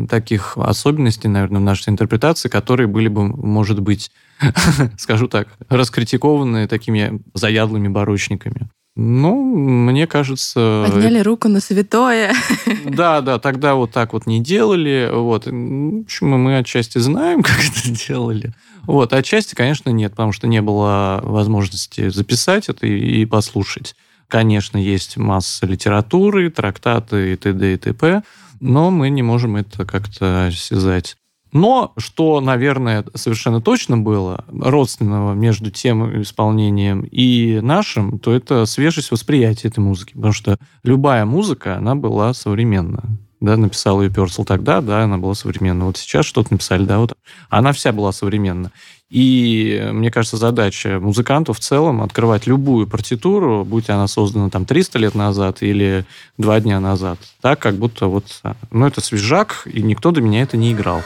таких 0.09 0.57
особенностей, 0.57 1.27
наверное, 1.27 1.61
в 1.61 1.63
нашей 1.63 1.89
интерпретации, 1.89 2.49
которые 2.49 2.87
были 2.87 3.09
бы, 3.09 3.27
может 3.27 3.79
быть, 3.79 4.11
скажу 4.97 5.27
так, 5.27 5.49
раскритикованы 5.69 6.67
такими 6.67 7.21
заядлыми 7.33 7.89
барочниками. 7.89 8.69
Ну, 8.95 9.43
мне 9.43 10.05
кажется... 10.05 10.85
Подняли 10.87 11.19
руку 11.19 11.47
на 11.47 11.59
святое. 11.59 12.33
Да, 12.85 13.21
да, 13.21 13.39
тогда 13.39 13.75
вот 13.75 13.91
так 13.91 14.13
вот 14.13 14.27
не 14.27 14.39
делали. 14.39 15.09
Вот. 15.11 15.47
М, 15.47 16.03
Почему 16.03 16.37
мы 16.37 16.57
отчасти 16.57 16.99
знаем, 16.99 17.41
как 17.43 17.57
это 17.57 17.89
делали. 17.89 18.53
Вот, 18.83 19.13
отчасти, 19.13 19.55
конечно, 19.55 19.89
нет, 19.89 20.11
потому 20.11 20.31
что 20.31 20.47
не 20.47 20.61
было 20.61 21.21
возможности 21.23 22.09
записать 22.09 22.69
это 22.69 22.85
и, 22.85 23.21
и 23.21 23.25
послушать. 23.25 23.95
Конечно, 24.27 24.77
есть 24.77 25.17
масса 25.17 25.65
литературы, 25.65 26.49
трактаты 26.51 27.33
и 27.33 27.35
т.д. 27.35 27.73
и 27.73 27.77
т.п., 27.77 28.23
но 28.59 28.91
мы 28.91 29.09
не 29.09 29.23
можем 29.23 29.55
это 29.55 29.85
как-то 29.85 30.47
осязать. 30.47 31.17
Но, 31.53 31.93
что, 31.97 32.41
наверное, 32.41 33.05
совершенно 33.13 33.61
точно 33.61 33.97
было 33.97 34.43
родственного 34.47 35.33
между 35.33 35.69
тем 35.69 36.21
исполнением 36.21 37.01
и 37.09 37.59
нашим, 37.61 38.17
то 38.19 38.33
это 38.33 38.65
свежесть 38.65 39.11
восприятия 39.11 39.67
этой 39.67 39.79
музыки. 39.79 40.13
Потому 40.13 40.33
что 40.33 40.57
любая 40.83 41.25
музыка, 41.25 41.77
она 41.77 41.95
была 41.95 42.33
современна. 42.33 43.17
Да, 43.43 43.57
написал 43.57 44.01
ее 44.01 44.09
Персел 44.09 44.45
тогда, 44.45 44.79
да, 44.79 45.03
она 45.03 45.17
была 45.17 45.33
современна. 45.33 45.87
Вот 45.87 45.97
сейчас 45.97 46.25
что-то 46.25 46.53
написали, 46.53 46.85
да, 46.85 46.99
вот 46.99 47.13
она 47.49 47.73
вся 47.73 47.91
была 47.91 48.13
современна. 48.13 48.71
И, 49.09 49.85
мне 49.91 50.11
кажется, 50.11 50.37
задача 50.37 50.97
музыкантов 51.01 51.57
в 51.57 51.59
целом 51.59 52.01
открывать 52.01 52.47
любую 52.47 52.87
партитуру, 52.87 53.65
будь 53.65 53.89
она 53.89 54.07
создана 54.07 54.49
там 54.49 54.63
300 54.63 54.97
лет 54.97 55.13
назад 55.13 55.61
или 55.61 56.05
два 56.37 56.61
дня 56.61 56.79
назад, 56.79 57.19
так, 57.41 57.59
как 57.59 57.75
будто 57.75 58.07
вот, 58.07 58.23
а, 58.43 58.55
ну, 58.71 58.87
это 58.87 59.01
свежак, 59.01 59.63
и 59.65 59.83
никто 59.83 60.11
до 60.11 60.21
меня 60.21 60.41
это 60.43 60.55
не 60.55 60.71
играл. 60.71 61.03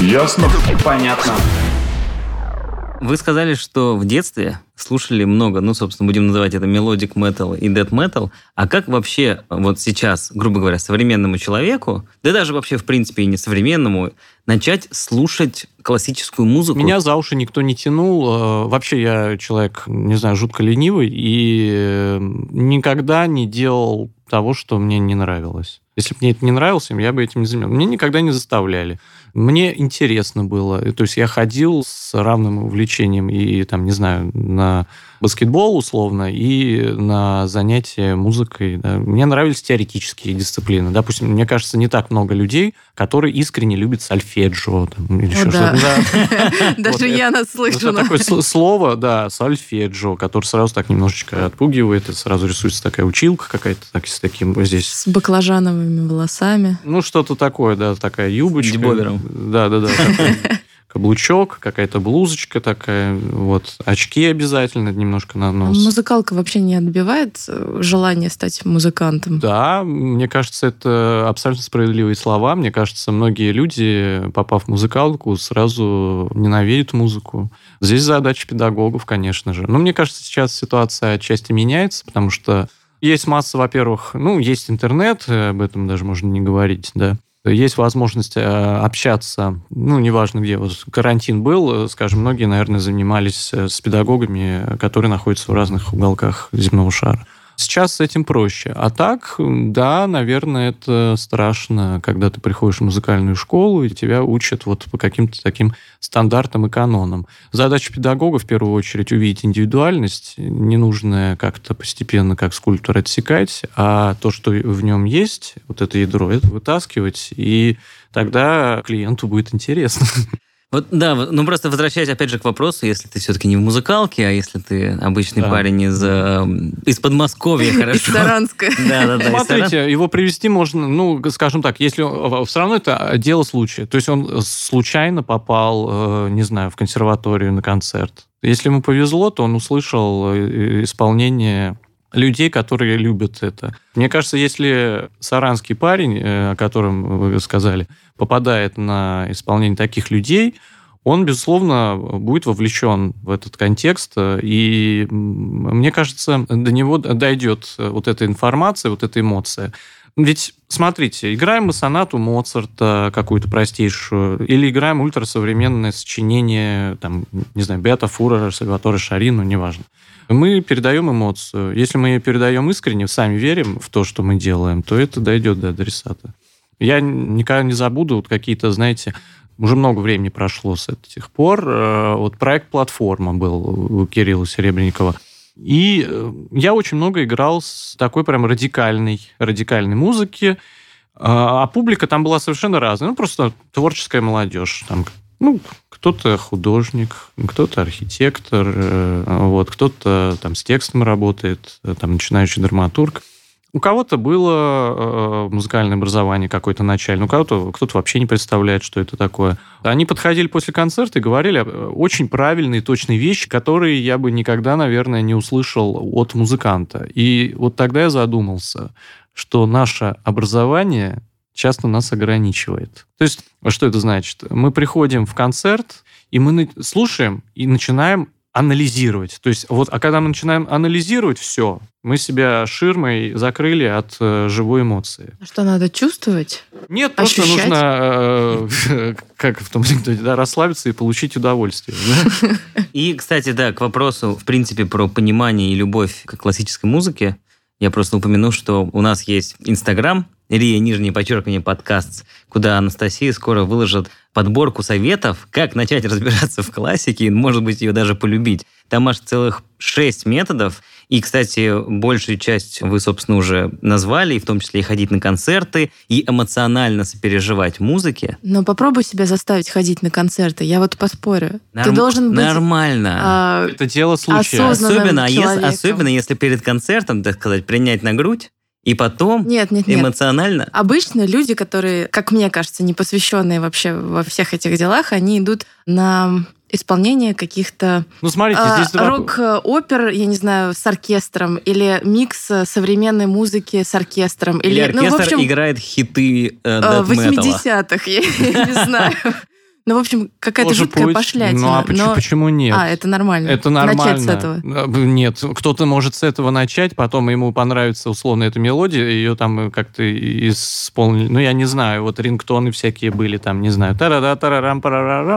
Ясно? 0.00 0.48
Понятно. 0.82 1.34
Вы 3.02 3.18
сказали, 3.18 3.52
что 3.52 3.94
в 3.94 4.06
детстве 4.06 4.58
слушали 4.80 5.24
много, 5.24 5.60
ну, 5.60 5.74
собственно, 5.74 6.06
будем 6.06 6.28
называть 6.28 6.54
это 6.54 6.66
melodic 6.66 7.16
metal 7.16 7.54
и 7.54 7.68
death 7.68 7.92
metal. 7.92 8.30
А 8.54 8.66
как 8.68 8.88
вообще 8.88 9.42
вот 9.48 9.80
сейчас, 9.80 10.30
грубо 10.34 10.60
говоря, 10.60 10.78
современному 10.78 11.38
человеку, 11.38 12.06
да 12.22 12.32
даже 12.32 12.54
вообще, 12.54 12.76
в 12.76 12.84
принципе, 12.84 13.22
и 13.24 13.26
не 13.26 13.36
современному, 13.36 14.12
начать 14.46 14.88
слушать 14.90 15.66
классическую 15.82 16.46
музыку? 16.46 16.78
Меня 16.78 17.00
за 17.00 17.14
уши 17.16 17.36
никто 17.36 17.60
не 17.62 17.74
тянул. 17.74 18.28
Э, 18.28 18.68
Вообще 18.68 19.00
я 19.00 19.36
человек, 19.38 19.84
не 19.86 20.16
знаю, 20.16 20.36
жутко 20.36 20.62
ленивый 20.62 21.08
и 21.08 21.70
э, 21.72 22.18
никогда 22.20 23.26
не 23.26 23.46
делал 23.46 24.10
того, 24.28 24.54
что 24.54 24.78
мне 24.78 24.98
не 24.98 25.14
нравилось. 25.14 25.80
Если 25.96 26.14
бы 26.14 26.18
мне 26.20 26.30
это 26.30 26.44
не 26.44 26.52
нравилось, 26.52 26.90
я 26.90 27.12
бы 27.12 27.24
этим 27.24 27.40
не 27.40 27.46
занимался. 27.46 27.74
Мне 27.74 27.86
никогда 27.86 28.20
не 28.20 28.30
заставляли. 28.30 29.00
Мне 29.34 29.78
интересно 29.78 30.44
было. 30.44 30.80
То 30.92 31.02
есть 31.02 31.16
я 31.16 31.26
ходил 31.26 31.84
с 31.86 32.14
равным 32.14 32.64
увлечением 32.64 33.28
и, 33.28 33.64
там, 33.64 33.84
не 33.84 33.92
знаю, 33.92 34.30
на 34.34 34.86
баскетбол 35.20 35.76
условно 35.76 36.32
и 36.32 36.92
на 36.92 37.46
занятия 37.48 38.14
музыкой. 38.14 38.76
да. 38.76 38.98
Мне 38.98 39.26
нравились 39.26 39.62
теоретические 39.62 40.34
дисциплины. 40.34 40.90
Допустим, 40.90 41.28
мне 41.28 41.46
кажется, 41.46 41.76
не 41.78 41.88
так 41.88 42.10
много 42.10 42.34
людей, 42.34 42.74
которые 42.94 43.34
искренне 43.34 43.76
любят 43.76 44.02
сольфеджио 44.02 44.86
там, 44.86 45.20
или 45.20 45.34
О, 45.34 45.38
еще 45.38 45.50
да. 45.50 45.76
что-то. 45.76 45.98
Да. 46.78 46.90
Даже 46.92 47.08
я 47.08 47.30
наслышана. 47.30 48.02
такое 48.02 48.18
слово, 48.18 48.96
да, 48.96 49.30
сольфеджио, 49.30 50.16
которое 50.16 50.46
сразу 50.46 50.74
так 50.74 50.88
немножечко 50.88 51.46
отпугивает, 51.46 52.08
и 52.08 52.12
сразу 52.12 52.46
рисуется 52.46 52.82
такая 52.82 53.06
училка 53.06 53.48
какая-то 53.48 53.80
так, 53.92 54.06
с 54.06 54.20
таким 54.20 54.52
вот 54.54 54.66
здесь. 54.66 54.88
С 54.88 55.08
баклажановыми 55.08 56.06
волосами. 56.06 56.78
Ну, 56.84 57.02
что-то 57.02 57.34
такое, 57.34 57.76
да, 57.76 57.94
такая 57.94 58.30
юбочка. 58.30 58.78
Да, 59.22 59.68
да, 59.68 59.80
да. 59.80 59.88
каблучок, 60.88 61.58
какая-то 61.60 62.00
блузочка 62.00 62.60
такая, 62.60 63.14
вот, 63.14 63.76
очки 63.84 64.24
обязательно 64.24 64.88
немножко 64.88 65.38
на 65.38 65.52
нос. 65.52 65.76
Музыкалка 65.76 66.32
вообще 66.32 66.60
не 66.60 66.74
отбивает 66.74 67.38
э, 67.46 67.78
желание 67.80 68.30
стать 68.30 68.64
музыкантом? 68.64 69.38
Да, 69.38 69.84
мне 69.84 70.28
кажется, 70.28 70.66
это 70.66 71.26
абсолютно 71.28 71.62
справедливые 71.62 72.16
слова. 72.16 72.56
Мне 72.56 72.72
кажется, 72.72 73.12
многие 73.12 73.52
люди, 73.52 74.22
попав 74.32 74.64
в 74.64 74.68
музыкалку, 74.68 75.36
сразу 75.36 76.30
ненавидят 76.34 76.94
музыку. 76.94 77.52
Здесь 77.80 78.02
задача 78.02 78.48
педагогов, 78.48 79.04
конечно 79.04 79.52
же. 79.52 79.66
Но 79.68 79.78
мне 79.78 79.92
кажется, 79.92 80.24
сейчас 80.24 80.54
ситуация 80.54 81.14
отчасти 81.14 81.52
меняется, 81.52 82.04
потому 82.06 82.30
что 82.30 82.66
есть 83.02 83.26
масса, 83.26 83.58
во-первых, 83.58 84.12
ну, 84.14 84.38
есть 84.38 84.70
интернет, 84.70 85.24
э, 85.28 85.50
об 85.50 85.60
этом 85.60 85.86
даже 85.86 86.06
можно 86.06 86.28
не 86.28 86.40
говорить, 86.40 86.92
да. 86.94 87.18
Есть 87.50 87.76
возможность 87.76 88.36
э, 88.36 88.42
общаться, 88.42 89.60
ну, 89.70 89.98
неважно 89.98 90.40
где, 90.40 90.56
вот 90.56 90.84
карантин 90.90 91.42
был, 91.42 91.84
э, 91.84 91.88
скажем, 91.88 92.20
многие, 92.20 92.46
наверное, 92.46 92.80
занимались 92.80 93.52
с 93.52 93.80
педагогами, 93.80 94.76
которые 94.78 95.10
находятся 95.10 95.50
в 95.50 95.54
разных 95.54 95.92
уголках 95.92 96.48
земного 96.52 96.90
шара. 96.90 97.26
Сейчас 97.60 97.94
с 97.94 98.00
этим 98.00 98.22
проще. 98.22 98.70
А 98.70 98.88
так, 98.88 99.34
да, 99.36 100.06
наверное, 100.06 100.70
это 100.70 101.16
страшно, 101.18 102.00
когда 102.04 102.30
ты 102.30 102.40
приходишь 102.40 102.78
в 102.78 102.84
музыкальную 102.84 103.34
школу, 103.34 103.82
и 103.82 103.90
тебя 103.90 104.22
учат 104.22 104.64
вот 104.64 104.84
по 104.84 104.96
каким-то 104.96 105.42
таким 105.42 105.74
стандартам 105.98 106.66
и 106.66 106.70
канонам. 106.70 107.26
Задача 107.50 107.92
педагога, 107.92 108.38
в 108.38 108.46
первую 108.46 108.74
очередь, 108.74 109.10
увидеть 109.10 109.44
индивидуальность, 109.44 110.34
не 110.36 110.76
нужно 110.76 111.36
как-то 111.36 111.74
постепенно, 111.74 112.36
как 112.36 112.54
скульптор, 112.54 112.96
отсекать, 112.96 113.62
а 113.74 114.14
то, 114.20 114.30
что 114.30 114.52
в 114.52 114.84
нем 114.84 115.04
есть, 115.04 115.56
вот 115.66 115.82
это 115.82 115.98
ядро, 115.98 116.30
это 116.30 116.46
вытаскивать, 116.46 117.30
и 117.34 117.76
тогда 118.12 118.82
клиенту 118.86 119.26
будет 119.26 119.52
интересно. 119.52 120.06
Вот, 120.70 120.88
да, 120.90 121.14
ну 121.14 121.46
просто 121.46 121.70
возвращаясь 121.70 122.10
опять 122.10 122.28
же 122.28 122.38
к 122.38 122.44
вопросу, 122.44 122.84
если 122.84 123.08
ты 123.08 123.20
все-таки 123.20 123.48
не 123.48 123.56
в 123.56 123.60
музыкалке, 123.60 124.26
а 124.26 124.30
если 124.30 124.58
ты 124.58 124.90
обычный 125.00 125.40
да. 125.40 125.48
парень 125.48 125.80
из, 125.80 126.02
э, 126.02 126.46
из 126.84 127.00
Подмосковья, 127.00 127.72
хорошо. 127.72 127.96
Из 127.96 128.14
Саранска. 128.14 128.68
Да, 128.88 129.06
да, 129.06 129.16
да. 129.16 129.30
Смотрите, 129.30 129.90
его 129.90 130.08
привести 130.08 130.50
можно, 130.50 130.86
ну, 130.86 131.22
скажем 131.30 131.62
так, 131.62 131.80
если 131.80 132.02
все 132.44 132.60
равно 132.60 132.76
это 132.76 133.14
дело 133.16 133.44
случая. 133.44 133.86
То 133.86 133.96
есть 133.96 134.10
он 134.10 134.42
случайно 134.42 135.22
попал, 135.22 136.26
э, 136.26 136.28
не 136.30 136.42
знаю, 136.42 136.70
в 136.70 136.76
консерваторию 136.76 137.50
на 137.52 137.62
концерт. 137.62 138.26
Если 138.42 138.68
ему 138.68 138.82
повезло, 138.82 139.30
то 139.30 139.44
он 139.44 139.54
услышал 139.54 140.34
э, 140.34 140.84
исполнение 140.84 141.78
людей, 142.12 142.50
которые 142.50 142.96
любят 142.96 143.42
это. 143.42 143.76
Мне 143.94 144.08
кажется, 144.08 144.36
если 144.36 145.10
саранский 145.20 145.74
парень, 145.74 146.20
о 146.22 146.56
котором 146.56 147.18
вы 147.18 147.38
сказали, 147.40 147.86
попадает 148.16 148.76
на 148.78 149.26
исполнение 149.30 149.76
таких 149.76 150.10
людей, 150.10 150.54
он, 151.04 151.24
безусловно, 151.24 151.96
будет 151.96 152.46
вовлечен 152.46 153.14
в 153.22 153.30
этот 153.30 153.56
контекст, 153.56 154.14
и 154.16 155.06
мне 155.10 155.90
кажется, 155.90 156.44
до 156.48 156.72
него 156.72 156.98
дойдет 156.98 157.74
вот 157.78 158.08
эта 158.08 158.26
информация, 158.26 158.90
вот 158.90 159.02
эта 159.02 159.20
эмоция. 159.20 159.72
Ведь, 160.18 160.52
смотрите, 160.66 161.32
играем 161.32 161.66
мы 161.66 161.72
сонату 161.72 162.18
Моцарта 162.18 163.12
какую-то 163.14 163.48
простейшую, 163.48 164.44
или 164.44 164.68
играем 164.68 165.00
ультрасовременное 165.00 165.92
сочинение, 165.92 166.96
там, 166.96 167.24
не 167.54 167.62
знаю, 167.62 167.80
Бета 167.80 168.08
Фурера, 168.08 168.50
Сальваторе 168.50 168.98
Шарину, 168.98 169.44
неважно. 169.44 169.84
Мы 170.28 170.60
передаем 170.60 171.08
эмоцию. 171.08 171.72
Если 171.76 171.98
мы 171.98 172.08
ее 172.08 172.20
передаем 172.20 172.68
искренне, 172.68 173.06
сами 173.06 173.36
верим 173.36 173.78
в 173.78 173.88
то, 173.90 174.02
что 174.02 174.24
мы 174.24 174.34
делаем, 174.34 174.82
то 174.82 174.98
это 174.98 175.20
дойдет 175.20 175.60
до 175.60 175.68
адресата. 175.68 176.34
Я 176.80 177.00
никогда 177.00 177.62
не 177.62 177.72
забуду 177.72 178.16
вот 178.16 178.26
какие-то, 178.26 178.72
знаете, 178.72 179.14
уже 179.56 179.76
много 179.76 180.00
времени 180.00 180.30
прошло 180.30 180.74
с 180.74 180.88
этих 180.88 181.30
пор. 181.30 181.62
Э, 181.64 182.14
вот 182.16 182.36
проект 182.36 182.70
«Платформа» 182.70 183.34
был 183.34 184.00
у 184.02 184.06
Кирилла 184.06 184.46
Серебренникова. 184.46 185.14
И 185.58 186.06
э, 186.08 186.32
я 186.52 186.72
очень 186.72 186.96
много 186.96 187.24
играл 187.24 187.60
с 187.60 187.96
такой 187.98 188.24
прям 188.24 188.46
радикальной, 188.46 189.20
радикальной 189.38 189.96
музыки. 189.96 190.56
А, 191.14 191.64
а 191.64 191.66
публика 191.66 192.06
там 192.06 192.22
была 192.22 192.38
совершенно 192.38 192.78
разная. 192.78 193.10
Ну, 193.10 193.16
просто 193.16 193.52
творческая 193.72 194.20
молодежь. 194.20 194.84
Там, 194.86 195.04
ну, 195.40 195.60
кто-то 195.88 196.36
художник, 196.36 197.30
кто-то 197.48 197.82
архитектор, 197.82 198.66
э, 198.72 199.24
вот, 199.26 199.70
кто-то 199.70 200.36
там 200.40 200.54
с 200.54 200.62
текстом 200.62 201.02
работает, 201.02 201.80
там 202.00 202.12
начинающий 202.12 202.62
драматург. 202.62 203.22
У 203.74 203.80
кого-то 203.80 204.16
было 204.16 204.94
э, 204.96 205.48
музыкальное 205.54 205.96
образование 205.96 206.48
какое-то 206.48 206.82
начальное, 206.82 207.26
у 207.26 207.28
кого-то 207.28 207.70
кто-то 207.70 207.98
вообще 207.98 208.18
не 208.18 208.24
представляет, 208.24 208.82
что 208.82 208.98
это 208.98 209.18
такое. 209.18 209.58
Они 209.82 210.06
подходили 210.06 210.46
после 210.46 210.72
концерта 210.72 211.18
и 211.18 211.22
говорили 211.22 211.60
э, 211.60 211.86
очень 211.88 212.30
правильные, 212.30 212.80
точные 212.80 213.18
вещи, 213.18 213.46
которые 213.46 214.02
я 214.02 214.16
бы 214.16 214.30
никогда, 214.30 214.76
наверное, 214.76 215.20
не 215.20 215.34
услышал 215.34 215.98
от 216.14 216.34
музыканта. 216.34 217.06
И 217.14 217.54
вот 217.58 217.76
тогда 217.76 218.02
я 218.02 218.10
задумался, 218.10 218.94
что 219.34 219.66
наше 219.66 220.16
образование 220.24 221.22
часто 221.52 221.88
нас 221.88 222.10
ограничивает. 222.12 223.06
То 223.18 223.24
есть, 223.24 223.44
что 223.66 223.86
это 223.86 224.00
значит? 224.00 224.44
Мы 224.48 224.70
приходим 224.70 225.26
в 225.26 225.34
концерт, 225.34 226.04
и 226.30 226.38
мы 226.38 226.70
слушаем 226.80 227.42
и 227.54 227.66
начинаем 227.66 228.28
анализировать. 228.52 229.38
То 229.40 229.48
есть 229.48 229.66
вот, 229.68 229.88
а 229.90 230.00
когда 230.00 230.20
мы 230.20 230.28
начинаем 230.28 230.66
анализировать 230.70 231.38
все, 231.38 231.80
мы 232.02 232.16
себя 232.16 232.66
ширмой 232.66 233.34
закрыли 233.34 233.84
от 233.84 234.16
э, 234.20 234.48
живой 234.48 234.82
эмоции. 234.82 235.34
А 235.40 235.46
что 235.46 235.64
надо 235.64 235.88
чувствовать? 235.88 236.64
Нет, 236.88 237.14
просто 237.14 237.42
Ощущать? 237.42 237.68
нужно, 237.68 238.68
э, 238.90 239.14
как 239.36 239.60
в 239.60 239.70
том 239.70 239.82
анекдоте, 239.82 240.22
да, 240.22 240.36
расслабиться 240.36 240.88
и 240.88 240.92
получить 240.92 241.36
удовольствие. 241.36 241.96
Да? 242.08 242.58
И, 242.92 243.14
кстати, 243.14 243.52
да, 243.52 243.72
к 243.72 243.80
вопросу, 243.80 244.34
в 244.34 244.44
принципе, 244.44 244.86
про 244.86 245.08
понимание 245.08 245.70
и 245.70 245.74
любовь 245.74 246.22
к 246.24 246.36
классической 246.36 246.86
музыке, 246.86 247.36
я 247.80 247.90
просто 247.90 248.16
упомяну, 248.16 248.50
что 248.50 248.88
у 248.92 249.00
нас 249.02 249.22
есть 249.22 249.56
Инстаграм, 249.60 250.26
Рия, 250.48 250.78
нижнее 250.78 251.12
подчеркивание, 251.12 251.60
подкаст, 251.60 252.24
куда 252.48 252.78
Анастасия 252.78 253.32
скоро 253.32 253.64
выложит 253.64 254.10
подборку 254.32 254.82
советов, 254.82 255.48
как 255.50 255.74
начать 255.74 256.04
разбираться 256.06 256.62
в 256.62 256.70
классике 256.70 257.26
и, 257.26 257.30
может 257.30 257.62
быть, 257.62 257.80
ее 257.80 257.92
даже 257.92 258.14
полюбить. 258.14 258.66
Там 258.88 259.08
аж 259.08 259.18
целых 259.20 259.62
шесть 259.78 260.26
методов. 260.26 260.82
И, 261.08 261.20
кстати, 261.20 261.72
большую 261.88 262.38
часть 262.38 262.82
вы, 262.82 263.00
собственно, 263.00 263.38
уже 263.38 263.70
назвали, 263.80 264.34
и 264.34 264.38
в 264.38 264.44
том 264.44 264.60
числе 264.60 264.80
и 264.80 264.82
ходить 264.82 265.10
на 265.10 265.20
концерты, 265.20 265.90
и 266.08 266.24
эмоционально 266.26 267.04
сопереживать 267.04 267.80
музыке. 267.80 268.38
Но 268.42 268.62
попробуй 268.62 269.04
себя 269.04 269.26
заставить 269.26 269.70
ходить 269.70 270.02
на 270.02 270.10
концерты. 270.10 270.64
Я 270.64 270.80
вот 270.80 270.96
поспорю. 270.98 271.60
Норм... 271.72 271.88
Ты 271.88 271.92
должен 271.92 272.30
быть... 272.30 272.38
Нормально. 272.38 273.18
А... 273.20 273.68
Это 273.68 273.86
дело 273.86 274.16
случая. 274.16 274.70
Особенно, 274.70 275.24
а 275.24 275.28
если, 275.28 275.62
особенно 275.62 276.08
если 276.08 276.34
перед 276.34 276.62
концертом, 276.62 277.22
так 277.22 277.36
сказать, 277.36 277.66
принять 277.66 278.02
на 278.02 278.12
грудь, 278.14 278.50
и 278.84 278.94
потом 278.94 279.46
нет, 279.46 279.70
нет, 279.70 279.86
нет. 279.86 280.00
эмоционально? 280.00 280.68
Обычно 280.72 281.26
люди, 281.26 281.54
которые, 281.54 282.06
как 282.06 282.32
мне 282.32 282.48
кажется, 282.50 282.82
не 282.82 282.94
посвященные 282.94 283.60
вообще 283.60 283.92
во 283.92 284.22
всех 284.22 284.54
этих 284.54 284.76
делах, 284.78 285.12
они 285.12 285.38
идут 285.38 285.66
на 285.86 286.46
исполнение 286.70 287.34
каких-то 287.34 288.04
ну, 288.20 288.28
смотрите, 288.28 288.60
э, 288.62 288.76
здесь 288.76 288.90
два... 288.92 289.08
рок-опер, 289.08 290.08
я 290.08 290.26
не 290.26 290.36
знаю, 290.36 290.74
с 290.74 290.86
оркестром, 290.86 291.56
или 291.56 292.00
микс 292.04 292.50
современной 292.64 293.26
музыки 293.26 293.82
с 293.82 293.94
оркестром. 293.94 294.58
Или, 294.58 294.72
или 294.72 294.80
оркестр 294.80 295.10
ну, 295.10 295.16
в 295.16 295.20
общем, 295.20 295.42
играет 295.42 295.78
хиты 295.78 296.58
э, 296.62 296.80
80-х, 296.80 298.10
я 298.10 298.20
не 298.66 298.84
знаю. 298.84 299.14
Ну, 299.88 299.94
в 299.94 300.00
общем, 300.00 300.30
какая-то 300.38 300.74
жуткая 300.74 301.04
путь. 301.04 301.14
пошлятина. 301.14 301.60
Ну, 301.60 301.68
а 301.72 301.82
почему, 301.82 302.08
но... 302.08 302.14
почему 302.14 302.48
нет? 302.50 302.76
А, 302.78 302.86
это 302.86 303.08
нормально. 303.08 303.48
Это 303.48 303.70
нормально. 303.70 304.04
Начать 304.04 304.20
с 304.20 304.28
этого. 304.28 304.60
Нет, 304.62 305.42
кто-то 305.54 305.86
может 305.86 306.14
с 306.14 306.22
этого 306.22 306.50
начать, 306.50 306.94
потом 306.94 307.30
ему 307.30 307.54
понравится 307.54 308.10
условно 308.10 308.44
эта 308.44 308.60
мелодия, 308.60 309.08
ее 309.08 309.34
там 309.34 309.70
как-то 309.70 310.02
исполнили. 310.50 311.28
Ну, 311.28 311.38
я 311.38 311.54
не 311.54 311.64
знаю, 311.64 312.02
вот 312.02 312.20
рингтоны 312.20 312.70
всякие 312.70 313.12
были 313.12 313.38
там, 313.38 313.62
не 313.62 313.70
знаю, 313.70 313.96
тара 313.96 314.36
тарарам 314.36 314.82